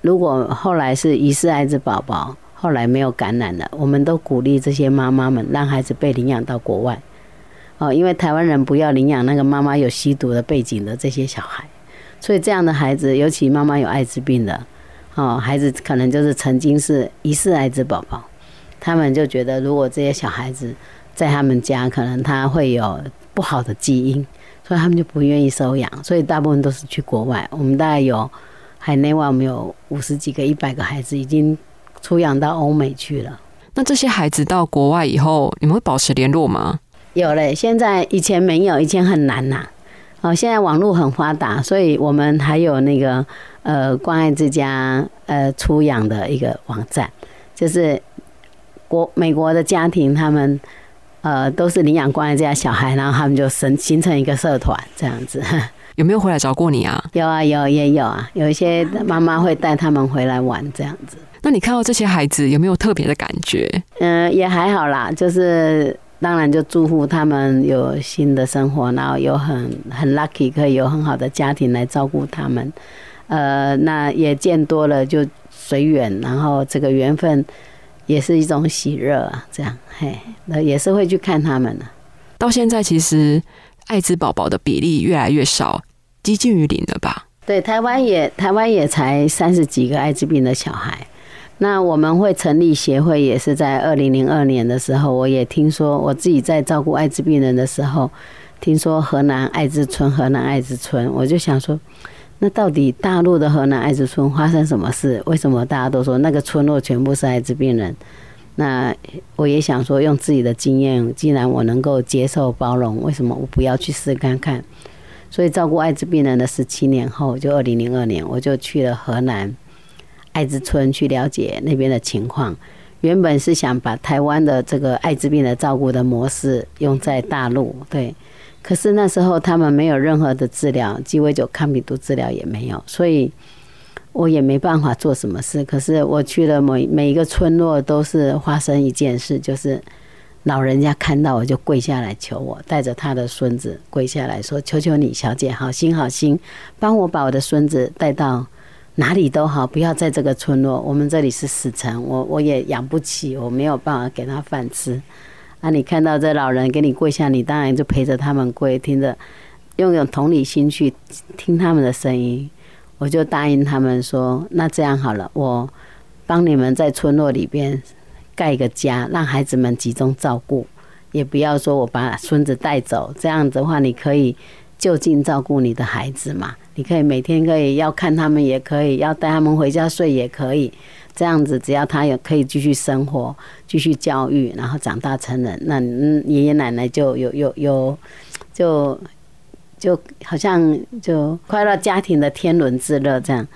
[0.00, 6.98] 如果后来是疑似艾滋宝宝，后来没有感染了，我们都鼓励这些妈妈们让孩子被领养到国外。
[7.76, 11.64] 哦，因为台湾人不要领养那个妈妈有吸毒的背景的这些小孩，
[12.22, 14.64] 所以这样的孩子，尤其妈妈有艾滋病的，
[15.16, 18.22] 哦，孩子可能就是曾经是疑似艾滋宝宝，
[18.78, 20.72] 他们就觉得如果这些小孩子
[21.16, 22.96] 在他们家，可能他会有
[23.34, 24.24] 不好的基因，
[24.62, 27.44] 所以他们就不愿意收养，所以大部分都是去国外。
[27.50, 28.30] 我们大概有
[28.78, 31.58] 海内外，我们有五十几个、一百个孩子已经
[32.00, 33.40] 出养到欧美去了。
[33.74, 36.78] 那这些孩子到国外以后，你们会保持联络吗？
[37.14, 39.66] 有嘞，现在以前没有，以前很难呐。
[40.22, 43.26] 哦，现在网络很发达，所以我们还有那个
[43.64, 47.10] 呃关爱之家呃出养的一个网站，
[47.56, 48.00] 就是
[48.86, 50.60] 国美国的家庭他们
[51.22, 55.42] 呃都是领养关爱之家小孩，然后他们就形形成一个社团这样子。
[55.96, 57.02] 有没有回来找过你啊？
[57.14, 61.16] 有啊，有也有啊，有一些妈妈会带他们回来玩这样子。
[61.42, 63.68] 那你看到这些孩子有没有特别的感觉？
[63.98, 65.98] 嗯，也还好啦，就是。
[66.22, 72.72] 当然，就祝福他们有新的生活，然后有很很 lucky，可以有很好的家庭来照顾他们。
[73.26, 77.44] 呃，那也见多了就随缘，然后这个缘分
[78.06, 79.44] 也是一种喜乐啊。
[79.50, 81.84] 这样，嘿，那也是会去看他们的。
[82.38, 83.42] 到现在，其实
[83.88, 85.82] 艾滋宝宝的比例越来越少，
[86.22, 87.26] 接近于零了吧？
[87.44, 91.04] 对，台湾也台湾也才三十几个艾滋病的小孩。
[91.58, 95.14] 那我们会成立协会，也是在二零零二年的时候。
[95.14, 98.10] 我也听说，我自己在照顾艾滋病人的时候，
[98.60, 101.78] 听说河南艾滋村，河南艾滋村，我就想说，
[102.40, 105.22] 那到底大陆的河南艾滋村发生什么事？
[105.26, 107.94] 为什么大家都说那个村落全部是艾滋病人？
[108.56, 108.92] 那
[109.36, 114.64] 我也想说，用自己的经验，既然我能够接受包容，为什么我不要去试看看？
[115.30, 119.54] 所以照顾艾滋病人的十七年后，就二零零二年，我就去了河南。
[120.32, 122.56] 艾滋村去了解那边的情况，
[123.02, 128.14] 原本是想把台湾的这个艾滋病的照顾的模式用在大陆，对。
[128.62, 133.30] 可是那时候他们没有任何的治疗，鸡尾酒抗病毒治疗也没有，所以
[134.12, 135.64] 我也没办法做什么事。
[135.64, 139.82] 可是我去了每每一个村落，都是发生一件事，就是
[140.44, 146.38] 老人家看到我就跪下来求我，带着他的孙子跪下来说：“求求你，小姐，好心好心，
[146.78, 148.46] 帮我把我的孙子带到。”
[148.96, 150.78] 哪里都好，不要在这个村落。
[150.80, 155.00] 我们这里是死城，我我也养不起，我没有办法给他饭吃。
[155.62, 159.16] 啊，你看到这老人给你跪下，你当然就陪着他们跪，听着，
[159.76, 160.92] 用用同理心去
[161.38, 162.50] 听他们的声音。
[162.98, 165.66] 我就答应他们说，那这样好了，我
[166.26, 167.82] 帮你们在村落里边
[168.34, 170.66] 盖一个家，让孩子们集中照顾，
[171.12, 173.14] 也不要说我把孙子带走。
[173.18, 174.36] 这样子的话，你可以
[174.76, 176.54] 就近照顾你的孩子嘛。
[176.74, 180.72] 你可以每天可以要看他们，也可以要带他们回家睡，也可以
[181.14, 181.58] 这样子。
[181.58, 185.78] 只要他有可以继续生活、继续教育，然后长大成人，那
[186.24, 187.98] 爷爷奶奶就有有有，
[188.54, 188.98] 就
[189.78, 193.46] 就好像就快乐家庭的天伦之乐这样。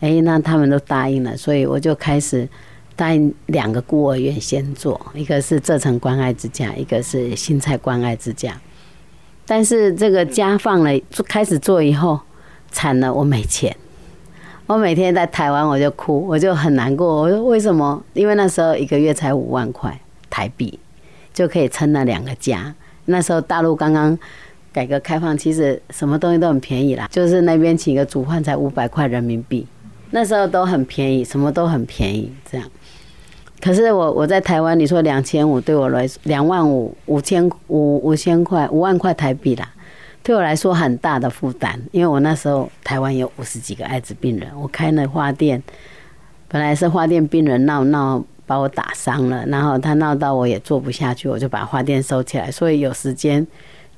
[0.00, 2.46] 哎，那他们都答应了，所以我就开始
[2.94, 8.54] 答应两个孤儿院先做，一个是浙城关爱之家，一个是新菜关爱之家。
[9.46, 12.20] 但是这个家放了，就开始做以后。
[12.76, 13.74] 惨了，我没钱。
[14.66, 17.22] 我每天在台湾我就哭，我就很难过。
[17.22, 18.04] 我说为什么？
[18.12, 20.78] 因为那时候一个月才五万块台币，
[21.32, 22.74] 就可以撑那两个家。
[23.06, 24.18] 那时候大陆刚刚
[24.74, 27.08] 改革开放，其实什么东西都很便宜啦。
[27.10, 29.66] 就是那边请个煮饭才五百块人民币，
[30.10, 32.68] 那时候都很便宜，什么都很便宜，这样。
[33.62, 39.66] 可是我我在台湾，你说两千五对我来说，两万五五千五五千块五万块台币啦，
[40.26, 45.62] 对我来说很大的负担，因为我那时候台湾有五十几个艾滋病人，我开那花店，
[46.48, 53.46] 本来是花店病人闹闹把我打伤了，然后他闹到我也做不下去，我就把花店收起来，所以有时间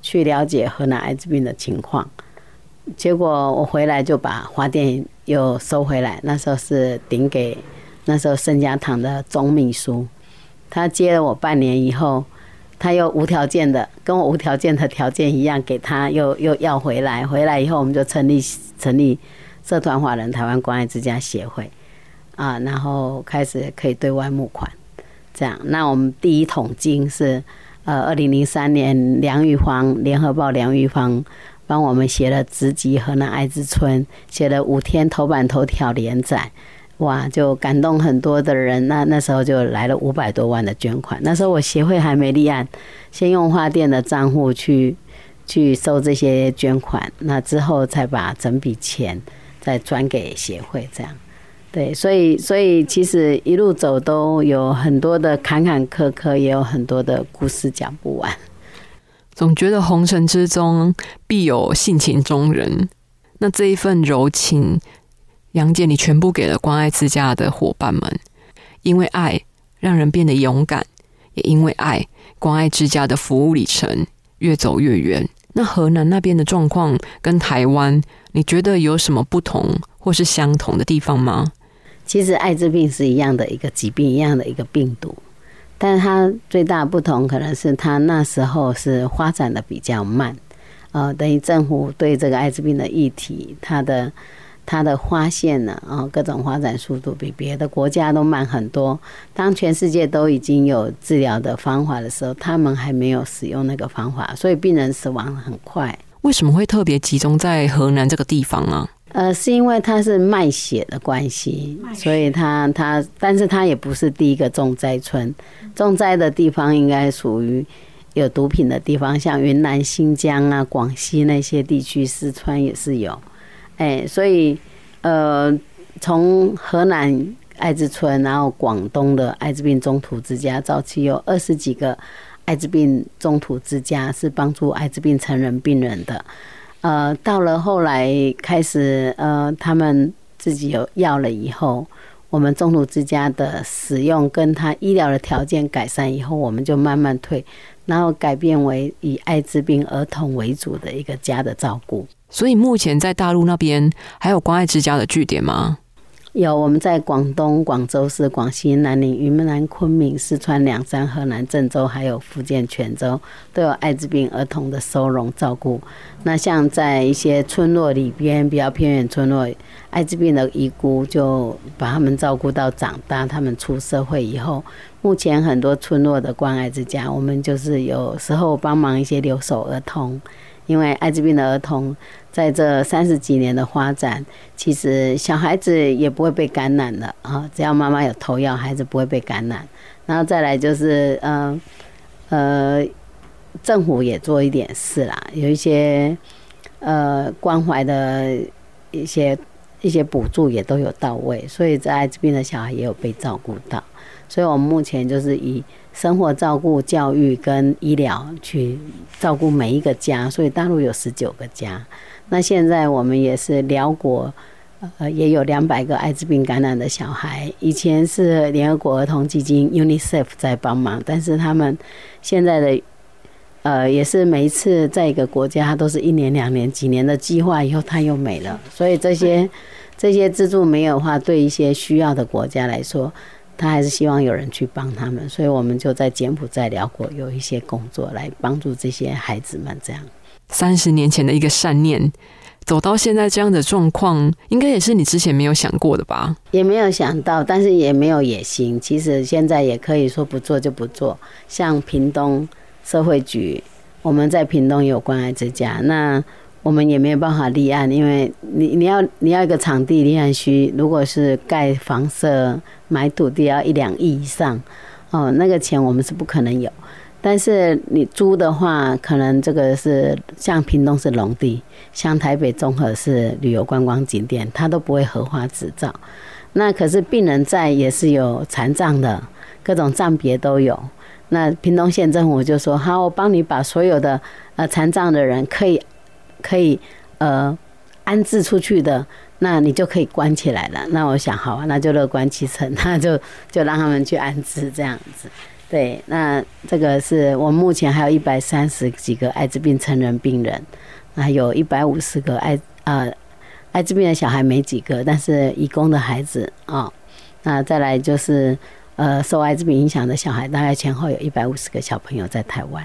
[0.03, 2.07] 去了解河南艾滋病的情况。
[2.95, 7.57] 结果我回来就把花店又收回来，那时候是顶给。
[8.05, 10.07] 那时候盛家堂的总秘书，
[10.69, 12.23] 他接了我半年以后，
[12.79, 17.27] 他又无条件的跟我无条件的条件一样，给他又又要回来。
[17.27, 18.41] 回来以后，我们就成立
[18.79, 19.19] 成立
[19.65, 21.71] 社团华人台湾关爱之家协会
[22.37, 24.71] 啊，然后开始可以对外募款。
[25.35, 27.43] 这样，那我们第一桶金是
[27.85, 31.25] 呃，二零零三年梁玉芳联合报梁玉芳
[31.67, 36.51] 帮我们写了《直击河南艾滋村》，写了五天头版头条连载。
[36.99, 38.89] 哇，就感动很多的人。
[38.89, 41.21] 那那时候就来了五百多万的捐款。
[41.23, 42.67] 那时候我协会还没立案，
[43.13, 44.97] 先用花店的账户去
[45.47, 49.21] 去收这些捐款，那之后才把整笔钱
[49.61, 50.89] 再转给协会。
[50.93, 51.13] 这样，
[51.71, 58.29] 对，所以所以其实一路走都有很多的坎坎坷坷，也有很多的故事讲不完。
[59.33, 60.93] 总觉得红尘之中
[61.29, 62.89] 必有性情中人，
[63.39, 64.81] 那这一份柔情。
[65.53, 68.21] 杨姐，你全部给了关爱之家的伙伴们，
[68.83, 69.41] 因为爱
[69.81, 70.85] 让人变得勇敢，
[71.33, 72.07] 也因为爱，
[72.39, 74.07] 关爱之家的服务里程
[74.39, 75.27] 越走越远。
[75.55, 78.01] 那河南那边的状况跟台湾，
[78.33, 81.51] 你觉得有什么不同或是相同的地方吗？
[82.05, 85.17] 其实艾滋病是一样的一个疾病，一样的一个病毒，
[85.79, 90.37] 但是它最大不同可能是它那时候是发展的比较慢，
[90.93, 94.13] 呃，等于政府对这个艾滋病的议题，它的。
[94.71, 99.01] 它的发现呢，啊，各种发展速度比别的国家都慢很多。
[99.33, 105.99] 当全世界都已经有治疗的方法的时候，他们还没有使用那个方法，所以病人死亡很快。
[106.21, 108.87] 为什么会特别集中在河南这个地方啊？
[109.13, 115.35] 呃，是因为它是卖血的关系，所以它它，但是它也不是第一个重灾村，
[115.75, 117.65] 重灾的地方应该属于
[118.13, 123.19] 有毒品的地方，像云南、新疆啊、广西那些地区，四川也是有。
[123.79, 124.59] 哎，所以，
[125.03, 125.57] 呃，
[126.01, 131.97] 从河南艾滋村，然后广东的艾滋病中途之家，早期有二十几个
[132.45, 136.25] 艾滋病中途之家是帮助艾滋病成人病人的。
[136.81, 138.13] 呃，到了后来
[138.43, 141.87] 开始，呃，他们自己有药了以后，
[142.31, 147.45] 我们中途之家的使用跟他医疗的条件改善以后，我们就慢慢退，
[147.87, 152.05] 然后改变为以艾滋病儿童为主的一个家的照顾。
[152.31, 155.79] 所以目前在大陆那边还有关爱之家的据点吗？
[156.35, 163.19] 有，我们在广东广州市、广西南宁、云南昆明、四川凉山、河南郑州，还有福建泉州，
[163.53, 165.81] 都有艾滋病儿童的收容照顾。
[166.23, 169.49] 那像在一些村落里边，比较偏远村落，
[169.91, 174.63] 艾滋病的遗孤就把他们照顾到长大，他们出社会以后，
[175.01, 180.21] 目前很多村落的关爱之家，我们就是有时候帮忙一些留守儿童。
[180.69, 181.97] 因为艾滋病的儿童
[182.31, 189.67] 在这三十几年的发展，其实小孩子也不会被感染的啊，只要妈妈有投药，孩子不会被感染。
[190.05, 191.61] 然后再来就是，呃
[192.29, 192.87] 呃，
[193.63, 196.17] 政府也做一点事啦，有一些
[196.81, 198.39] 呃关怀的
[198.91, 199.37] 一些
[199.81, 203.83] 一些补助也都有到位，所以在艾滋病的小孩也有被照顾到。
[204.29, 205.65] 所以我们目前就是以。
[206.01, 208.79] 生活照顾、教育跟医疗去
[209.19, 211.85] 照顾每一个家，所以大陆有十九个家。
[212.29, 214.33] 那现在我们也是辽国，
[214.99, 217.53] 呃，也有两百个艾滋病感染的小孩。
[217.59, 221.77] 以前是联合国儿童基金 UNICEF 在帮忙，但是他们
[222.23, 222.81] 现在的
[223.65, 228.61] 呃，也是每一次在一个国家，都是一年、两年、几年的计划以后，它又没了。
[228.71, 229.51] 所以这些
[229.97, 233.13] 这些资助没有的话，对一些需要的国家来说。
[233.59, 239.77] 他还是希望有人去帮他们，所以我们就在柬埔寨、聊过有一些工作来帮助这些孩子们。
[239.83, 240.01] 这样，
[240.49, 242.11] 三十年前的一个善念，
[242.65, 246.37] 走到现在这样的状况，应该也是你之前没有想过的吧？
[246.53, 248.81] 也没有想到，但是也没有野心。
[248.81, 251.19] 其实现在也可以说不做就不做。
[251.49, 252.49] 像屏东
[252.85, 253.63] 社会局，
[254.03, 256.25] 我们在屏东有关爱之家，那。
[256.61, 264.61] 我们也没有办法立案，因为你你要你要一个场地立案需，如果是盖房舍买土地要一两亿以上，
[265.11, 266.71] 哦，那个钱我们是不可能有。
[267.21, 271.61] 但是你租的话，可能这个是像屏东是农地，
[271.93, 275.93] 像台北综合是旅游观光景点，它都不会核发执照。
[276.53, 279.21] 那可是病人在也是有残障的，
[279.65, 280.79] 各种障别都有。
[281.31, 284.19] 那屏东县政府就说：“好，我帮你把所有的
[284.57, 285.81] 呃残障的人可以
[286.41, 286.79] 可以
[287.19, 287.57] 呃
[288.05, 289.05] 安置出去的，
[289.41, 293.19] 那你就可以关起来了。”那我想，好啊，那就乐观其成， 那就
[293.51, 295.29] 就让他们去安置这样子。
[295.69, 300.63] 对，那这个是我目前还有一百三十几个艾滋病成人病人，
[301.15, 303.13] 那有一百五十个艾呃
[303.73, 306.93] 艾滋病的小孩没几个，但是义工的孩子啊，
[307.43, 308.57] 那再来就是。
[308.99, 312.85] 呃，受艾滋病影响的小孩大概前后有一百五十个小朋友在台湾，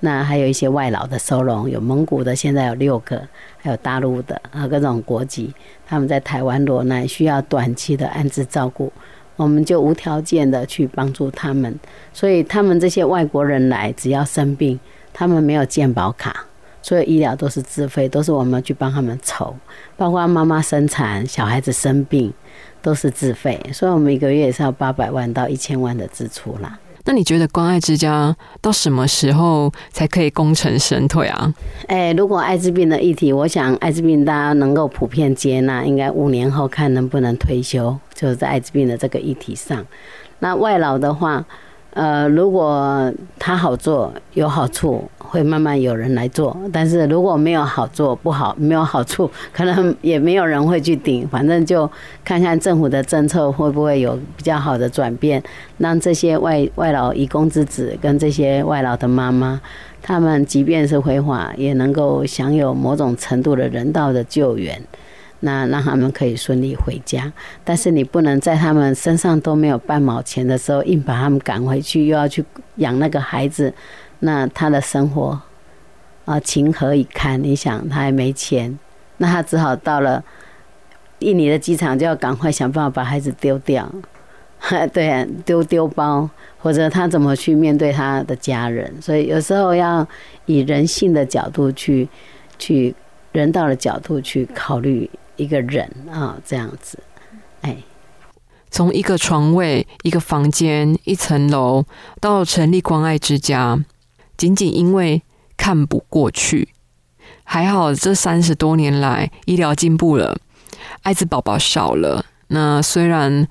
[0.00, 3.20] 那还有一些外劳的收容，有蒙古的，现在有六个，
[3.58, 5.52] 还有大陆的，呃，各种国籍，
[5.86, 8.92] 他们在台湾落难，需要短期的安置照顾，
[9.36, 11.78] 我们就无条件的去帮助他们。
[12.12, 14.78] 所以他们这些外国人来，只要生病，
[15.12, 16.44] 他们没有健保卡，
[16.80, 19.54] 所有医疗都是自费，都是我们去帮他们筹，
[19.96, 22.32] 包括妈妈生产、小孩子生病。
[22.80, 26.78] 都是自费，所以我们一个月也是要八百万到一千万的支出啦。
[27.08, 31.54] 那你觉得关爱之家到什么时候才可以功成身退啊？
[31.86, 39.82] 哎，如果艾滋病的议题，我想艾滋病大家能够普遍接纳，应该五年后看能不能退休，就是在艾滋病的这个议题上。
[40.40, 41.46] 那外劳的话。
[41.98, 51.26] 呃，如果他好做有好处，会慢慢有人来做；但是如果没有好做不好，没有好处，可能也没有人会去顶。
[51.26, 51.90] 反正就
[52.24, 55.42] 看看政府的政策会不会有比较好的转变，
[55.78, 59.60] 让这些外外劳义工之子跟这些外劳的妈妈，
[60.00, 64.80] 他们即便是非法，也能够享有某种程度的人道的救援。
[65.40, 67.32] 那让他们可以顺利回家，
[67.62, 72.44] 但是你不能在他们身上都没有半毛钱的时候，硬把他们赶回去，又要去
[72.76, 73.72] 养那个孩子，
[74.18, 75.40] 那他的生活
[76.24, 77.40] 啊，情何以堪？
[77.40, 78.76] 你想，他还没钱，
[79.18, 80.24] 那他只好到了
[81.20, 83.88] 印尼的机场，就要赶快想办法把孩子丢掉，
[84.92, 86.28] 对，丢丢包，
[86.58, 88.92] 或者他怎么去面对他的家人？
[89.00, 90.04] 所以有时候要
[90.46, 92.08] 以人性的角度去
[92.58, 92.92] 去
[93.30, 95.08] 人道的角度去考虑。
[95.38, 96.98] 一个人啊，这样子，
[97.62, 97.76] 哎，
[98.70, 101.86] 从一个床位、一个房间、一层楼
[102.20, 103.78] 到成立关爱之家，
[104.36, 105.22] 仅仅因为
[105.56, 106.68] 看不过去。
[107.44, 110.36] 还好这三十多年来医疗进步了，
[111.02, 112.24] 艾滋宝宝少了。
[112.48, 113.46] 那虽然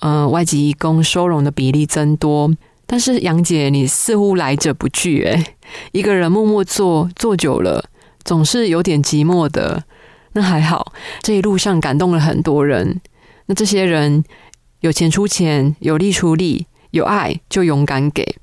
[0.00, 2.50] 呃外籍义工收容的比例增多，
[2.86, 5.54] 但是杨姐你似乎来者不拒，哎，
[5.92, 7.84] 一个人默默做做久了，
[8.24, 9.84] 总是有点寂寞的。
[10.32, 13.00] 那还好，这一路上感动了很多人。
[13.46, 14.22] 那这些人
[14.80, 18.36] 有钱出钱，有力出力，有爱就勇敢给，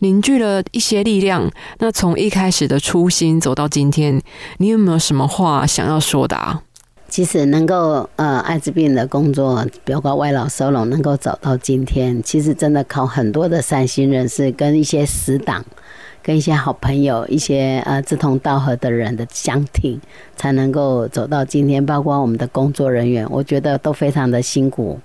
[0.00, 1.50] 凝聚了一些力量。
[1.78, 4.20] 那从一开始的初心走到今天，
[4.58, 6.62] 你有没有什么话想要说的啊？
[7.08, 15.64] 其实能够呃艾滋病的工作，包括外劳收容，能够走到今天，其实真的靠很多的善心人士跟一些死党。
[16.22, 20.00] 跟一些好朋友、一些呃志同道合的人的相挺，
[20.36, 21.84] 才能够走到今天。
[21.84, 24.98] 包括我们的工作人员，我觉得都非常的辛苦。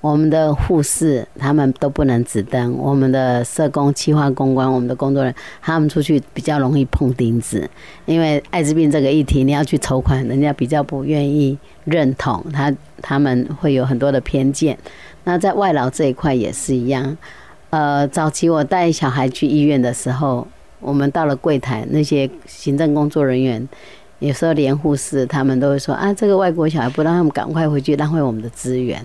[0.00, 7.70] 我们的护士他们都不能指灯，我们的社工、企划、公关，我们的工作人员他们出去比较容易碰钉子，
[8.04, 14.76] 因为艾滋病这个议题，你要去筹款，人家比较不愿意认同，他他们会有很多的偏见。
[15.22, 17.16] 那在外劳这一块也是一样。
[17.72, 20.46] 呃，早期我带小孩去医院的时候，
[20.78, 23.66] 我们到了柜台，那些行政工作人员，
[24.18, 29.02] 有时候连护士他们都会说啊，这个外国小孩不让他们赶快回去，浪费我们的资源。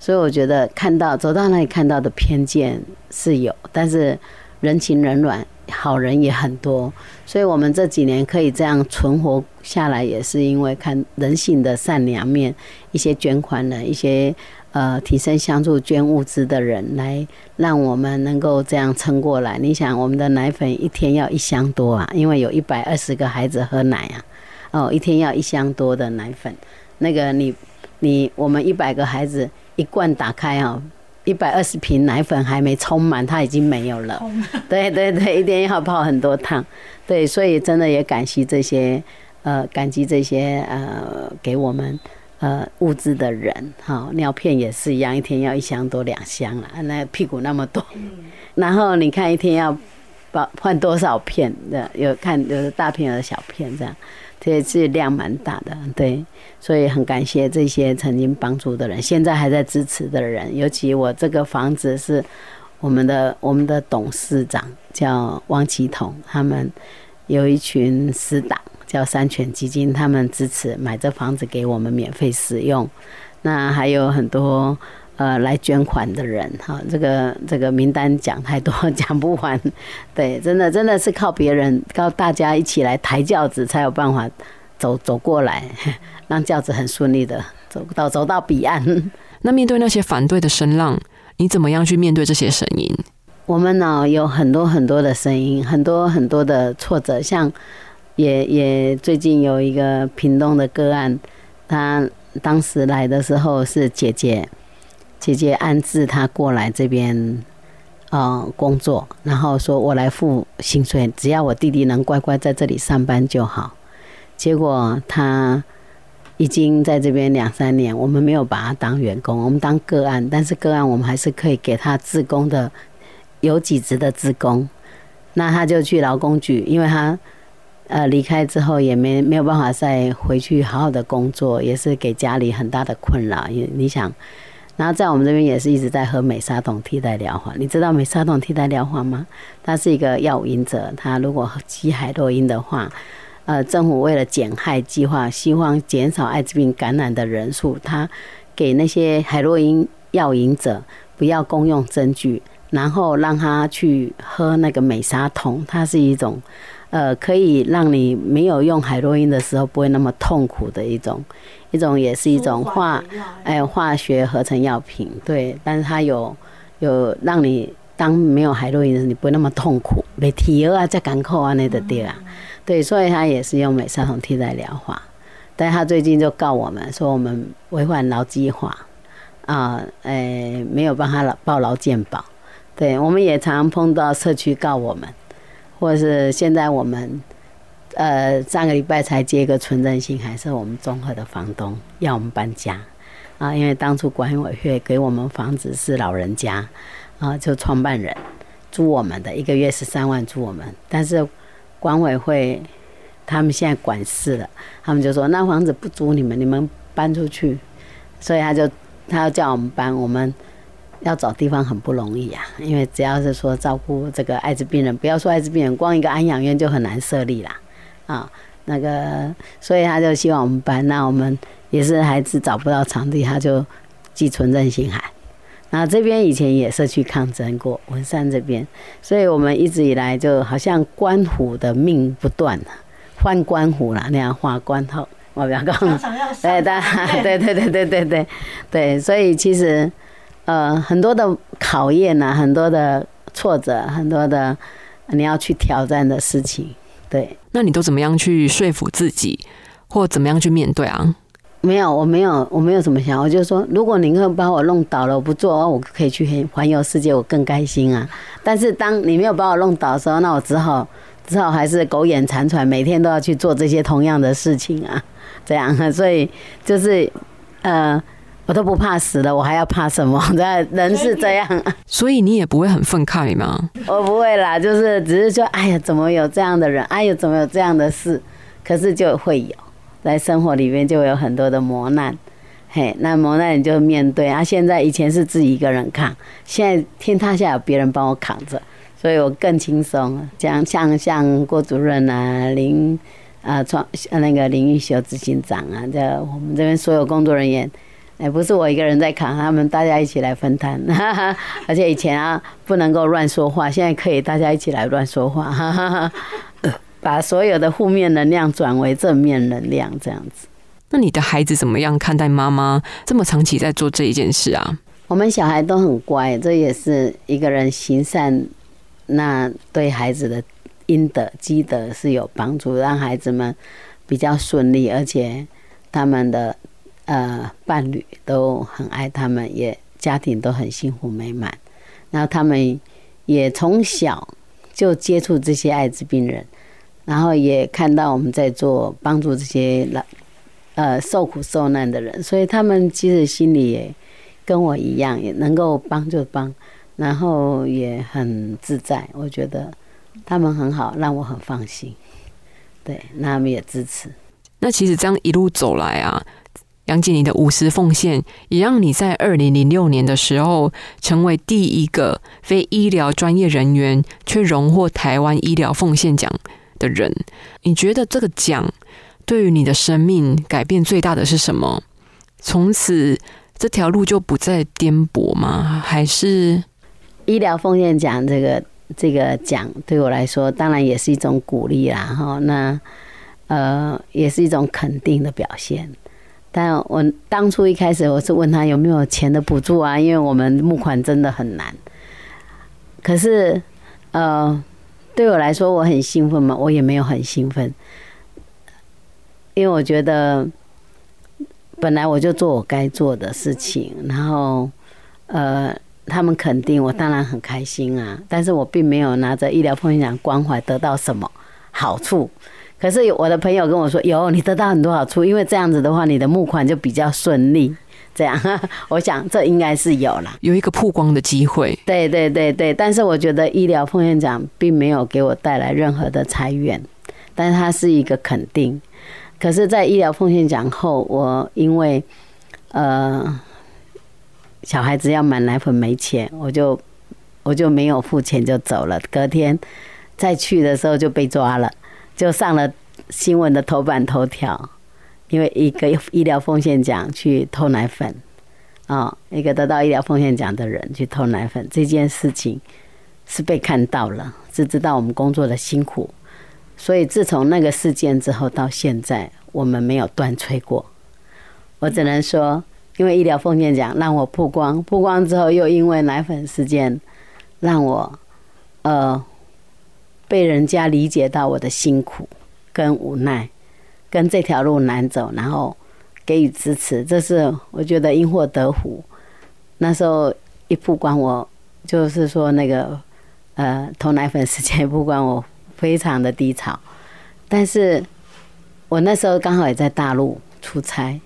[0.00, 4.18] 所以我觉得看到走到那里看到的偏见是有，但是
[4.62, 6.90] 人情冷暖，好人也很多。
[7.26, 12.54] 所以我们这几年可以这样存活下来，也是因为看人性的善良面，
[12.92, 14.34] 一些捐款的一些。
[14.72, 19.56] 呃，提升相助捐物资的人来，让我们能够这样撑过来。
[19.58, 24.24] 你想，我们的奶粉一天要一箱多啊，因为有一百二十个孩子喝奶啊，
[24.72, 26.54] 哦，一天要一箱多的奶粉。
[26.98, 27.54] 那个你
[28.00, 30.82] 你我们一百个孩子一罐打开啊，
[31.24, 34.22] 一百二十瓶奶粉还没充满，它已经没有了。
[34.68, 36.62] 对对对，一天要泡很多趟。
[37.06, 39.02] 对，所以真的也感激这些
[39.42, 41.98] 呃，感激这些呃，给我们。
[42.38, 47.82] 呃，物资的人，哈，尿片也是一样，一天要一箱多两箱了，那屁股那么多，
[48.54, 49.74] 然后你看一天要
[50.30, 53.96] 包换多少片的，有看有的大片有的小片这样，
[54.38, 56.22] 这是量蛮大的，对，
[56.60, 62.22] 所以很感谢这些曾经帮助的人，现在还在支持的人，尤其我这个房子是
[62.80, 64.62] 我们的我们的董事长
[64.92, 66.70] 叫汪其彤，他们
[67.28, 72.88] 有一群死党叫三全基金，他们支持买这房子给我们免费使用。
[73.42, 74.76] 那还有很多
[75.16, 79.60] 呃来捐款的人哈，这个这个名单讲太多讲不完。
[80.14, 84.28] 对，真的真的是靠别人靠大家一起来抬轿子，才有办法
[84.78, 85.64] 走走过来，
[86.28, 88.84] 让轿子很顺利的走到走到彼岸。
[89.42, 90.98] 那面对那些反对的声浪。
[91.38, 92.90] 你怎么样去面对这些声音？
[93.44, 97.20] 我们呢有很多很多的声音，很多很多的挫折。
[97.20, 97.52] 像
[98.16, 101.18] 也也最近有一个屏东的个案，
[101.68, 102.06] 他
[102.42, 104.48] 当时来的时候是姐姐
[105.20, 107.44] 姐姐安置他过来这边
[108.10, 113.74] 呃工作，然后说我来付薪水，只要我弟弟能乖乖在这里上班就好。
[114.36, 115.62] 结果他。
[116.38, 122.70] 已经在这边两三年，我们没有把他当员工，我们当个案，但是个案我们还是可以给他自工的
[123.40, 124.68] 有几职的自工，
[125.32, 127.18] 那他就去劳工局，因为他
[127.88, 133.46] 呃离开之后也没没有办法再回去好好的工作，也是给家里很大的困扰。
[133.48, 134.12] 你你想，
[134.76, 139.26] 然后在我们这边也是一直在喝美沙酮替代疗法，你知道美沙酮替代疗法吗？
[139.62, 142.90] 他是一个药瘾者，他如果吸海洛因的话。
[143.48, 148.10] 呃，政府为了减害计划，希望减少艾滋病感染的人数，他
[148.56, 150.82] 给那些海洛因药瘾者
[151.16, 156.42] 不要公用针具，然后让他去喝那个美沙酮，它是一种
[156.96, 161.22] 呃可以让你没有用海洛因的时候不会那么痛苦的一种
[161.70, 163.04] 一种，也是一种化
[163.44, 166.34] 哎化学合成药品，对，但是它有
[166.78, 172.14] 有让你当没有海洛因的时候，你不会那么痛苦，没提药啊，在港口啊那的对啊。
[172.64, 175.02] 对，所以他也是用美沙酮替代疗法，
[175.54, 178.74] 但他最近就告我们说我们违反劳基法，
[179.44, 182.24] 啊，哎，没有帮他劳报劳健保。
[182.74, 185.08] 对，我们也常碰到社区告我们，
[185.78, 187.22] 或是现在我们，
[187.94, 192.80] 呃，上个礼拜才接一个纯正信，还是我们综合的房东要我们搬家，
[193.38, 196.68] 啊，因为当初管委会给我们房子是老人家，
[197.18, 198.16] 啊，就创办人
[198.70, 201.26] 租我们的，一个月十三万租我们，但是。
[201.78, 202.60] 管委会
[203.26, 204.50] 他们现在管事了，
[204.82, 207.56] 他们就说那房子不租你们，你们搬出去。
[208.18, 208.68] 所以他就
[209.06, 210.34] 他要叫我们搬，我们
[211.00, 212.40] 要找地方很不容易呀。
[212.58, 217.56] 因为只要是说照顾这个艾滋病人，不要说艾滋病人，光一个安养院就很难设立啦。
[218.06, 218.30] 啊，
[218.66, 220.86] 那个，所以他就希望我们搬。
[220.86, 221.38] 那我们
[221.70, 223.64] 也是还是找不到场地，他就
[224.14, 225.02] 寄存任性海。
[225.70, 228.64] 那这边以前也是去抗争过文山这边，
[229.02, 232.58] 所以我们一直以来就好像官府的命不断，
[233.20, 235.74] 换官府了那样换官后，我不要讲，
[236.40, 236.80] 对的，
[237.22, 238.26] 对对对对对对
[238.70, 239.90] 对，所以其实
[240.46, 244.56] 呃很多的考验呐，很多的挫折，很多的
[245.08, 246.74] 你要去挑战的事情，
[247.10, 247.36] 对。
[247.52, 249.38] 那你都怎么样去说服自己，
[249.88, 251.14] 或怎么样去面对啊？
[251.62, 258.08] 没有，我没有，我没有怎么想，我就说，如果您会把我弄倒了，我不做，我可以去环游世界，我更开心啊。
[258.44, 260.86] 但是当你没有把我弄倒的时候，那我只好
[261.26, 265.02] 只好还是苟延残喘，每天都要去做这些同样的事情啊，
[265.44, 265.92] 这样。
[265.92, 266.30] 所以
[266.64, 267.10] 就是，
[267.62, 268.00] 呃，
[268.46, 270.22] 我都不怕死了，我还要怕什么？
[270.36, 271.62] 这人是这样。
[271.84, 273.70] 所以你也不会很愤慨吗？
[273.86, 276.82] 我不会啦，就是只是说，哎呀，怎么有这样的人？
[276.84, 278.20] 哎呀，怎么有这样的事？
[278.64, 279.48] 可是就会有。
[280.04, 282.16] 在生活里面就有很多的磨难，
[282.68, 284.44] 嘿，那磨难你就面对啊。
[284.44, 288.62] 现在以前是自己一个人扛，现在天塌下有别人帮我扛着，
[288.96, 290.28] 所以我更轻松。
[290.38, 292.96] 像像像郭主任啊，林
[293.42, 297.68] 啊创那个林玉修执行长啊，这我们这边所有工作人员，
[298.18, 300.80] 哎，不是我一个人在扛，他们大家一起来分担。
[301.66, 305.50] 而且以前啊不能够乱说话，现在可以大家一起来乱说话。
[305.50, 306.12] 哈 哈
[307.00, 310.48] 把所有的负面能量转为正面能量，这样子。
[310.90, 314.78] 那你的孩子怎么样看待妈妈这么长期在做这一件事啊？
[315.06, 318.44] 我们小孩都很乖，这也是一个人行善，
[319.06, 320.42] 那对孩子的
[320.86, 323.54] 阴德积德是有帮助，让孩子们
[324.08, 325.46] 比较顺利，而且
[325.92, 326.56] 他们的
[327.06, 331.52] 呃伴侣都很爱他们，也家庭都很幸福美满。
[332.10, 332.80] 然后他们
[333.24, 334.28] 也从小
[334.72, 336.46] 就接触这些艾滋病人。
[337.06, 340.04] 然后也看到我们在做帮助这些老
[340.74, 343.94] 呃受苦受难的人，所以他们其实心里也
[344.44, 346.52] 跟我一样，也能够帮就帮，
[346.96, 349.08] 然后也很自在。
[349.12, 349.72] 我觉得
[350.24, 351.94] 他们很好，让我很放心。
[352.82, 354.10] 对，那他们也支持。
[354.58, 356.20] 那其实这样一路走来啊，
[356.86, 366.30] 杨姐，你的无私奉献也让你在二零零六年的时候成为第一个非医疗专业人员却荣获台湾医疗奉献奖
[366.78, 367.12] 的人。
[367.62, 368.72] 你觉得这个奖
[369.24, 371.82] 对于你的生命改变最大的是什么？
[372.38, 373.18] 从此
[373.58, 375.82] 这条路就不再颠簸吗？
[375.84, 376.62] 还是
[377.24, 378.62] 医疗奉献奖这个
[378.96, 381.98] 这个奖对我来说，当然也是一种鼓励啦。
[381.98, 382.80] 哈，那
[383.48, 385.90] 呃，也是一种肯定的表现。
[386.56, 391.66] 但我当初一开始我是问他有没有钱的补助啊，因为我们募款真的很难。
[393.02, 393.60] 可是，
[394.12, 394.64] 呃，
[395.14, 397.74] 对我来说我很兴奋嘛，我也没有很兴奋，
[399.52, 400.48] 因为我觉得
[401.78, 404.70] 本来我就做我该做的事情，然后
[405.26, 408.18] 呃，他们肯定我，当然很开心啊。
[408.30, 411.30] 但是我并没有拿着医疗奉献奖关怀得到什么
[411.70, 412.30] 好处。
[412.78, 417.74] 可是我的朋友跟我说，有你得到很多好处，因为这样子的话，你的募款就比较顺利。
[418.14, 418.38] 这样，
[418.88, 421.78] 我想这应该是有了，有一个曝光的机会。
[421.84, 426.82] 对对对对，但是我觉得医疗奉献奖并没有给我带来任何的财源，
[427.34, 428.80] 但是它是一个肯定。
[429.38, 432.02] 可是，在医疗奉献奖后，我因为
[432.72, 433.38] 呃
[434.62, 436.78] 小孩子要买奶粉没钱，我就
[437.42, 438.98] 我就没有付钱就走了。
[439.10, 439.58] 隔天
[440.16, 441.70] 再去的时候就被抓了。
[442.16, 442.72] 就上了
[443.10, 444.70] 新闻的头版头条，
[445.28, 448.14] 因为一个医疗奉献奖去偷奶粉，
[448.86, 452.58] 啊，一个得到医疗奉献奖的人去偷奶粉，这件事情
[453.26, 456.08] 是被看到了，是知道我们工作的辛苦，
[456.76, 460.86] 所以自从那个事件之后到现在，我们没有断吹过。
[461.78, 462.64] 我只能说，
[462.96, 466.98] 因为医疗奉献奖让我曝光，曝光之后又因为奶粉事件
[467.60, 468.18] 让我，
[468.80, 469.22] 呃。
[470.28, 472.28] 被人家理解到我的辛苦
[472.72, 473.48] 跟无奈，
[474.10, 475.76] 跟这条路难走，然后
[476.24, 479.02] 给予支持，这是我觉得因祸得福。
[479.78, 480.34] 那时候
[480.68, 481.48] 一曝光，我
[481.86, 482.98] 就是说那个
[483.54, 485.44] 呃投奶粉事件不光我
[485.76, 486.78] 非常的低潮。
[487.48, 488.02] 但是
[488.88, 491.20] 我那时候刚好也在大陆出差，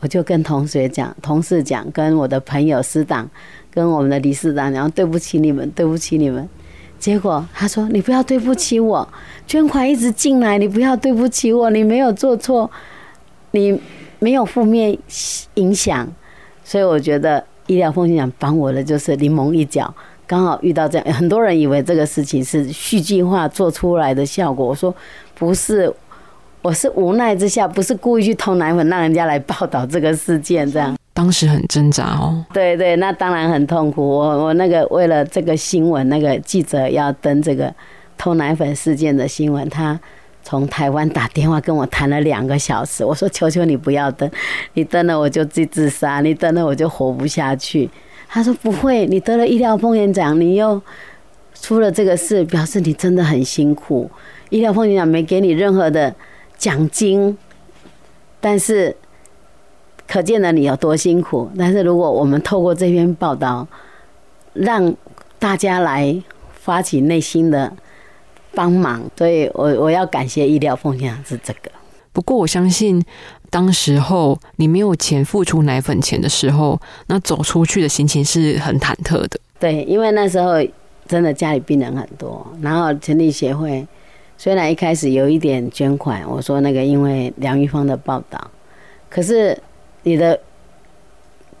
[0.00, 3.28] 我就跟同学讲、同事讲、跟我的朋友师长、
[3.70, 6.46] 跟我们的理事长讲，对不起你们，对不起你们。
[7.02, 9.06] 结果他说：“你不要对不起我，
[9.44, 12.70] 捐款一直进来，你不要对不起我，你没有做错，
[13.50, 13.76] 你
[14.20, 14.96] 没有负面
[15.54, 16.06] 影响，
[16.62, 19.92] 所以我觉得医疗奉献奖帮我的就是临门一脚，
[20.28, 24.94] 刚好遇到这样，很多人以为这个事情是戏剧化做出来的效果，我说
[25.34, 25.92] 不是，
[26.62, 34.02] 我是无奈之下，不是故意去偷奶粉让人家来报道这个事件这样。”当时很挣扎哦，对对，那当然很痛苦。
[34.02, 37.72] 我我那个为了这个新闻，那个记者要登这个
[38.16, 40.00] 偷奶粉事件的新闻，他
[40.42, 43.04] 从台湾打电话跟我谈了两个小时。
[43.04, 44.28] 我说：“求求你不要登，
[44.72, 47.90] 你登了我就自自杀，你登了我就活不下去。”
[48.26, 50.80] 他说：“不会，你得了医疗风险奖，你又
[51.54, 54.10] 出了这个事，表示你真的很辛苦。
[54.48, 56.14] 医疗风险奖没给你任何的
[56.56, 57.36] 奖金，
[58.40, 58.96] 但是。”
[60.12, 63.66] 可见了你有多辛苦，但是如果我们透过这篇报道，
[64.52, 64.94] 让
[65.38, 66.14] 大家来
[66.52, 67.72] 发起内心的
[68.54, 71.70] 帮忙，所以我我要感谢医疗奉献是这个。
[72.12, 73.02] 不过我相信，
[73.48, 79.40] 当时候你没有钱付出奶粉钱的时候，那走出去的心情是很忐忑的。
[79.58, 80.62] 对，因为那时候
[81.08, 83.86] 真的家里病人很多，然后成立协会，
[84.36, 88.38] 虽然一开始有一点捐款，我说那个因为梁玉芳的报道，
[89.08, 89.56] 可是。
[90.02, 90.38] 你的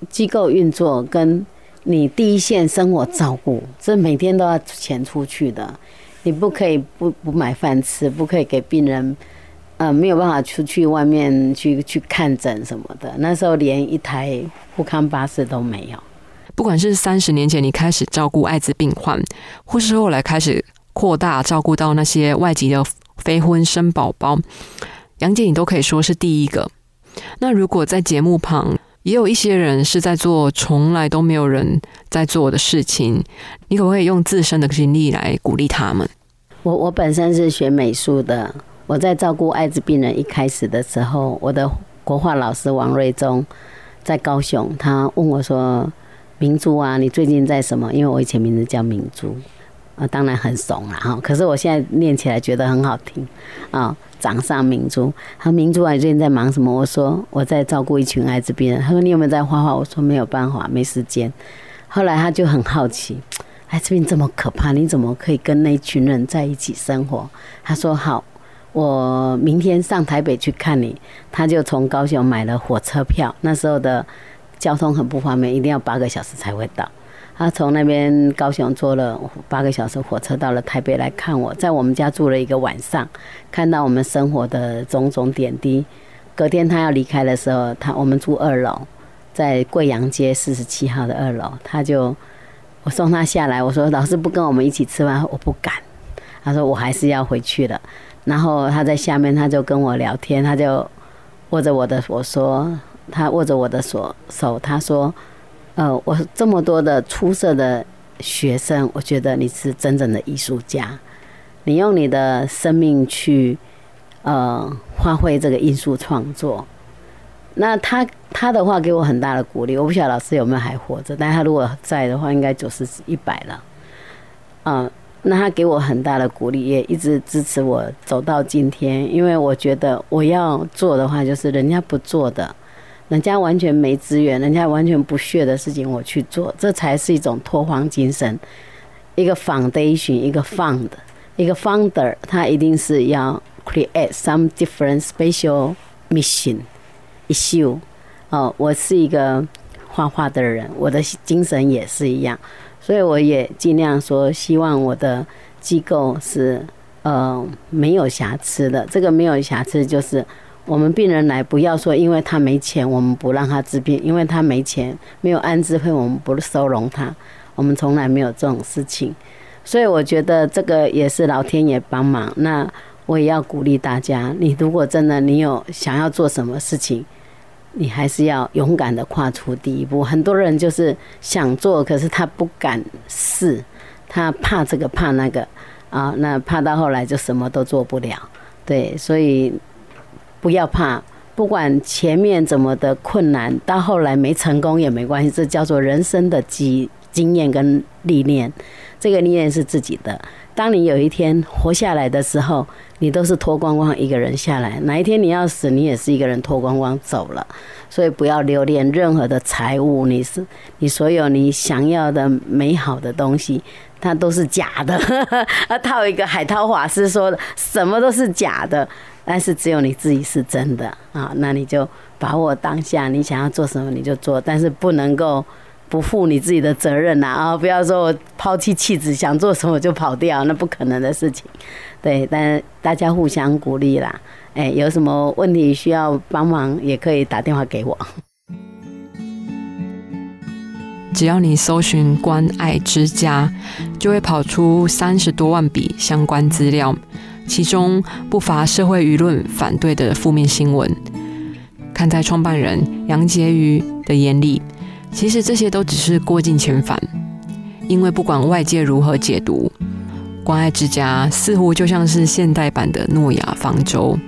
[0.08, 1.44] 机构运作跟
[1.84, 5.72] 你第一线生活照顾，这每天都要钱出去的，
[6.22, 9.16] 你不可以不不买饭吃，不可以给病人，
[9.76, 13.12] 呃，没有办法出去外面去去看诊什么的。
[13.18, 14.40] 那时候连一台
[14.76, 15.98] 护康巴士都没有。
[16.54, 19.20] 不管是三十年前你开始照顾艾滋病患，
[19.64, 22.84] 或是后来开始扩大照顾到那些外籍的
[23.16, 24.38] 非婚生宝宝，
[25.18, 26.70] 杨姐你都可以说是第一个。
[27.38, 33.22] 那如果在节目旁也有一些人是在做从来都没有人在做的事情，
[33.68, 36.08] 你可不可以用自身的经历来鼓励他们？
[36.62, 38.54] 我我本身是学美术的，
[38.86, 41.68] 我在照顾艾滋病人一开始的时候，我的
[42.04, 43.44] 国画老师王瑞忠
[44.04, 45.92] 在高雄，他问我说
[46.38, 49.36] ：“明珠啊，你最近在什么？”因为我以前名字叫明珠。
[49.96, 51.18] 啊，当然很怂了哈。
[51.22, 53.26] 可是我现在念起来觉得很好听
[53.70, 53.96] 啊。
[54.18, 56.72] 掌上明珠，他明珠啊，最近在忙什么？
[56.72, 58.80] 我说我在照顾一群艾滋病人。
[58.80, 59.74] 他说你有没有在画画？
[59.74, 61.32] 我说没有办法，没时间。
[61.88, 63.20] 后来他就很好奇，
[63.66, 67.28] 艾滋病这么可怕，你怎么可以跟那群人在一起生活？
[67.64, 68.22] 他说好，
[68.72, 70.96] 我明天上台北去看你，
[71.32, 73.34] 他就从高雄买了火车票。
[73.40, 74.06] 那时候的
[74.56, 76.88] 交通很不方便，一定要八个小时才会到。
[77.36, 79.18] 他从那边高雄坐了
[79.48, 83.08] 八个小时火车到了台北来看我，在我们家住了一个晚上，
[83.50, 85.84] 看到我们生活的种种点滴。
[86.34, 88.80] 隔天他要离开的时候，他我们住二楼，
[89.34, 92.14] 在贵阳街四十七号的二楼，他就
[92.84, 95.74] 我送他下来，我说老师不跟我们一起吃饭，我不敢。
[96.44, 97.80] 他说我还是要回去了。
[98.24, 100.88] 然后他在下面，他就跟我聊天，他就
[101.50, 102.70] 握着我的我说，
[103.10, 105.12] 他握着我的手手，他说，
[105.74, 107.84] 呃，我这么多的出色的
[108.20, 110.98] 学生，我觉得你是真正的艺术家，
[111.64, 113.56] 你用你的生命去
[114.22, 116.66] 呃发挥这个艺术创作。
[117.54, 123.62] 那他他的话给我很大的鼓励，我不晓得老师有没有还活着，但他如果在的话，应该九十一百了，
[124.64, 124.90] 嗯。
[125.24, 129.08] 那他给我很大的鼓励，也一直支持我走到今天。
[129.14, 132.52] 因为我觉得我要做的话，就是人家不做的，
[133.08, 138.38] 人家完全没资源，人家完全不屑的事情，我去做，这才是一种拓荒精神。
[139.14, 140.88] 一个 foundation，一个 fund，
[141.36, 145.74] 一个 founder，他一定是要 create some different special
[146.08, 146.60] mission
[147.28, 147.78] issue。
[148.30, 149.46] 哦，我是一个
[149.86, 152.38] 画画的人，我的精神也是一样。
[152.80, 155.24] 所以我也尽量说，希望我的
[155.60, 156.64] 机构是
[157.02, 158.86] 呃没有瑕疵的。
[158.90, 160.24] 这个没有瑕疵，就是
[160.64, 167.14] 我们病人来，不要说因为他没钱，我们不让他治病；因为他没钱，没有安置费，我们不收容他。
[167.54, 169.14] 我们从来没有这种事情。
[169.64, 172.32] 所以我觉得这个也是老天爷帮忙。
[172.36, 172.68] 那
[173.06, 177.04] 我也要鼓励大家，你如果真的你有想要做什么事情。
[177.74, 180.04] 你还是要勇敢的跨出第一步。
[180.04, 183.64] 很多人就是想做，可是他不敢试，
[184.06, 185.40] 他怕这个怕那个
[185.88, 188.14] 啊，那怕到后来就什么都做不了。
[188.66, 189.50] 对，所以
[190.42, 191.02] 不要怕，
[191.34, 198.52] 不管前面怎么的困难，到后来没成功也没关系，这叫做人生的经经验跟历练。
[199.00, 200.20] 这个历练是自己的。
[200.54, 202.66] 当你有一天活下来的时候。
[202.98, 207.44] 你都是脱光光一个人下来，哪一天你要死，你也是一个人脱光光走了。
[207.90, 210.46] 所以不要留恋任何的财物，你是
[210.78, 213.60] 你所有你想要的美好的东西，
[214.00, 214.94] 它都是假的。
[215.66, 218.88] 啊， 套一个海涛法师说的，什么都是假的，
[219.24, 221.32] 但是只有你自己是真的啊。
[221.36, 225.44] 那你就把握当下，你想要做什么你就做，但是不能够。
[225.88, 227.54] 不负你自己的责任呐啊！
[227.54, 231.44] 不要说我抛弃妻子，想做什么就跑掉，那不可能的事情。
[232.00, 234.18] 对，但大家互相鼓励啦。
[234.54, 237.98] 哎，有什么问题需要帮忙，也可以打电话给我。
[241.12, 243.52] 只要你搜寻“关爱之家”，
[244.00, 246.96] 就会跑出三十多万笔相关资料，
[247.46, 250.90] 其中不乏社会舆论反对的负面新闻。
[251.94, 254.60] 看在创办人杨婕妤的眼里。
[255.12, 256.98] 其实这些都只是过尽千帆，
[257.86, 259.70] 因为不管外界如何解读，
[260.42, 264.18] 关爱之家似乎就像是现代版的诺亚方舟。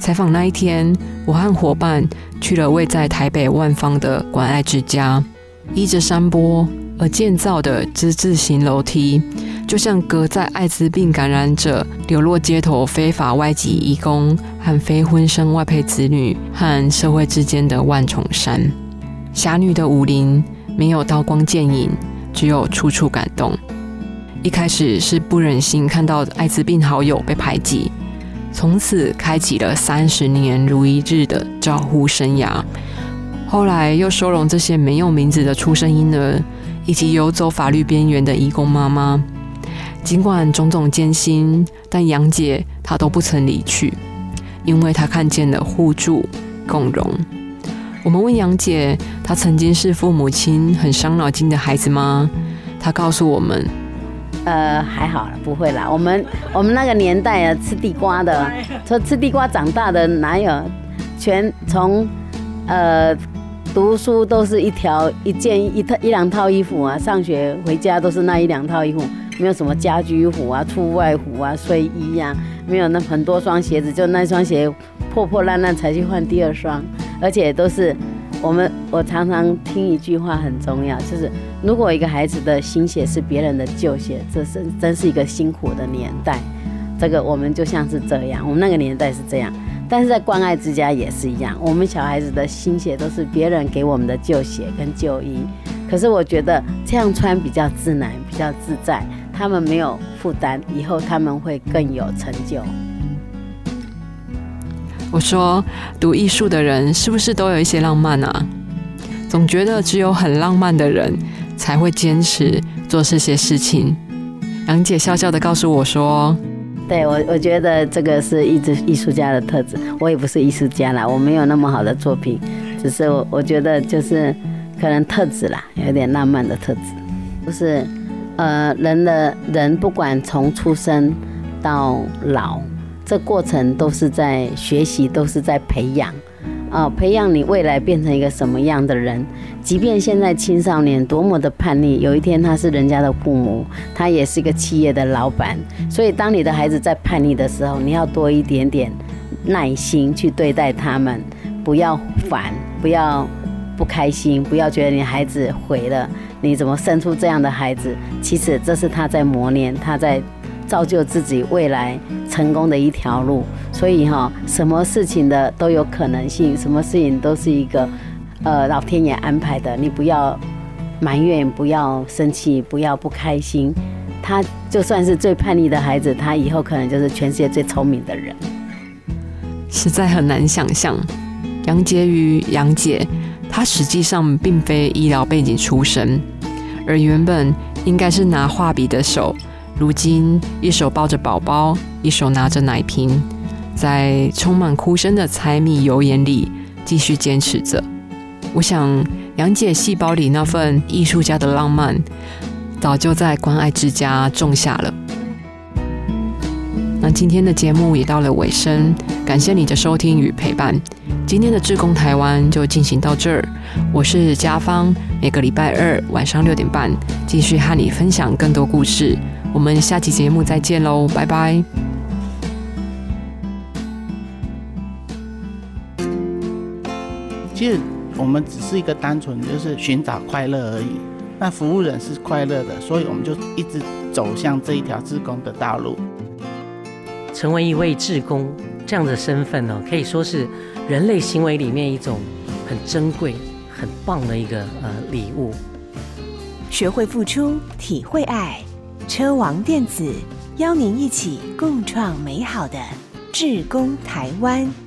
[0.00, 0.90] 采访那一天，
[1.26, 2.02] 我和伙伴
[2.40, 5.22] 去了位在台北万方的关爱之家，
[5.74, 6.66] 依着山坡
[7.02, 9.20] 而建造的之字形楼梯，
[9.66, 18.70] 就像隔在艾滋病感染者流落街头、非法外籍义工和非婚生外配子女和社会之间的万重山。
[19.32, 20.44] 侠女的武林
[20.76, 21.90] 没有刀光剑影，
[22.32, 23.52] 只有处处感动。
[24.44, 27.90] 一开始是不忍心看到艾滋病好友被排挤，
[28.52, 32.62] 从此开启了三十年如一日的照护生涯。
[33.48, 36.40] 后来又收容这些没有名字的出生婴儿，
[36.84, 39.22] 以及游走法律边缘的义工妈妈。
[40.02, 43.94] 尽管种种艰辛，但杨姐她都不曾离去，
[44.64, 46.28] 因为她看见了互助
[46.66, 47.08] 共荣。
[48.04, 52.28] 我们问杨姐，她曾经是父母亲很伤脑筋的孩子吗？
[52.80, 53.64] 她告诉我们，
[54.44, 55.88] 呃，还好了，不会啦。
[55.88, 58.50] 我们我们那个年代啊，吃地瓜的，
[58.84, 60.50] 说吃地瓜长大的哪有？
[61.16, 62.04] 全从
[62.66, 63.16] 呃
[63.74, 69.02] 读书都是一条一件一套一两套衣服啊，上学回家都是那一两套衣服，
[69.38, 74.70] 没有什么家居服啊、出外服啊、睡衣呀，没有那很多双鞋子，就那双鞋
[75.14, 76.82] 破破烂烂才去换第二双。
[77.18, 77.96] 而且都是
[78.42, 81.30] 我们，我常常听一句话很重要，就是
[81.62, 86.38] 如果一个孩子的新鞋是别人的旧鞋，这是真是一个辛苦的年代。
[87.00, 89.50] 这个我们就像是这样，我们那个年代是这样，
[89.92, 95.40] 但是在关爱之家也是一样，我们小孩子的新鞋都是别人给我们的旧鞋跟旧衣。
[95.86, 102.62] 可是我觉得这样穿比较自然，比较自在，他们没有负担，以后他们会更有成就。
[105.10, 105.62] 我说，
[106.00, 108.46] 读艺术的人是不是都有一些浪漫啊？
[109.28, 111.14] 总觉得只有很浪漫的人
[111.58, 113.94] 才会坚持做这些事情。
[114.68, 116.34] 杨姐笑笑的告诉我说
[116.92, 119.78] ：“对我，我觉得这个是一直艺术家的特质。
[119.98, 122.38] 我也不是艺术家啦，我没有那么好的作品，
[122.82, 124.36] 只是我我觉得就是
[124.78, 126.80] 可能特质啦，有点浪漫的特质。
[127.46, 127.82] 就是，
[128.36, 131.14] 呃，人的人不管从出生
[131.62, 132.60] 到老，
[133.06, 136.12] 这过程都是在学习，都是在培养。”
[136.72, 139.24] 啊，培养你未来变成一个什么样的人？
[139.62, 143.62] 即便现在青少年多么的叛逆，有一天他是人家的父母，
[143.94, 145.58] 他也是一个企业的老板。
[145.90, 148.90] 所以，当你的孩子在叛逆的时候，你要多一点点
[149.44, 151.22] 耐心去对待他们，
[151.62, 151.94] 不要
[152.30, 153.28] 烦，不要
[153.76, 156.08] 不开心，不要觉得你孩子毁了，
[156.40, 157.94] 你怎么生出这样的孩子？
[158.22, 160.22] 其实这是他在磨练，他在。
[160.72, 161.98] 造就自己未来
[162.30, 167.86] 成功的一条路，所以哈，什么事情的都有可能性，什么事情都是一个，
[168.42, 169.76] 呃，老天爷安排的。
[169.76, 170.34] 你不要
[170.98, 173.70] 埋怨，不要生气，不要不开心。
[174.22, 178.34] 他就算是最叛逆的孩子，他以后可能就是全世界最聪明的人。
[179.68, 180.96] 实在很难想象，
[181.66, 183.06] 杨婕妤杨姐，
[183.50, 186.18] 她实际上并非医疗背景出身，
[186.86, 187.54] 而原本
[187.84, 189.36] 应该是拿画笔的手。
[189.82, 193.20] 如今，一手抱着宝宝，一手拿着奶瓶，
[193.74, 196.48] 在充满哭声的柴米油盐里
[196.84, 197.82] 继续坚持着。
[198.54, 199.04] 我想，
[199.34, 202.00] 杨姐细胞里那份艺术家的浪漫，
[202.80, 204.94] 早就在关爱之家种下了。
[207.00, 208.94] 那今天的节目也到了尾声，
[209.26, 210.80] 感谢你的收听与陪伴。
[211.26, 213.44] 今天的志工台湾就进行到这儿，
[213.92, 216.88] 我是家芳，每个礼拜二晚上六点半
[217.26, 219.18] 继续和你分享更多故事。
[219.54, 221.62] 我们下期节目再见喽，拜拜。
[227.54, 227.78] 其实
[228.16, 230.86] 我们只是一个单纯就是寻找快乐而已。
[231.38, 233.80] 那服务人是快乐的，所以我们就一直
[234.12, 235.96] 走向这一条志工的道路。
[237.34, 238.52] 成为一位志工
[238.86, 240.46] 这样的身份呢，可以说是
[240.88, 242.18] 人类行为里面一种
[242.68, 243.34] 很珍贵、
[243.70, 245.52] 很棒的一个呃礼物。
[246.70, 248.60] 学会付出，体会爱。
[249.08, 250.12] 车王电子
[250.58, 252.78] 邀您一起共创美好的
[253.32, 254.81] 志工台湾。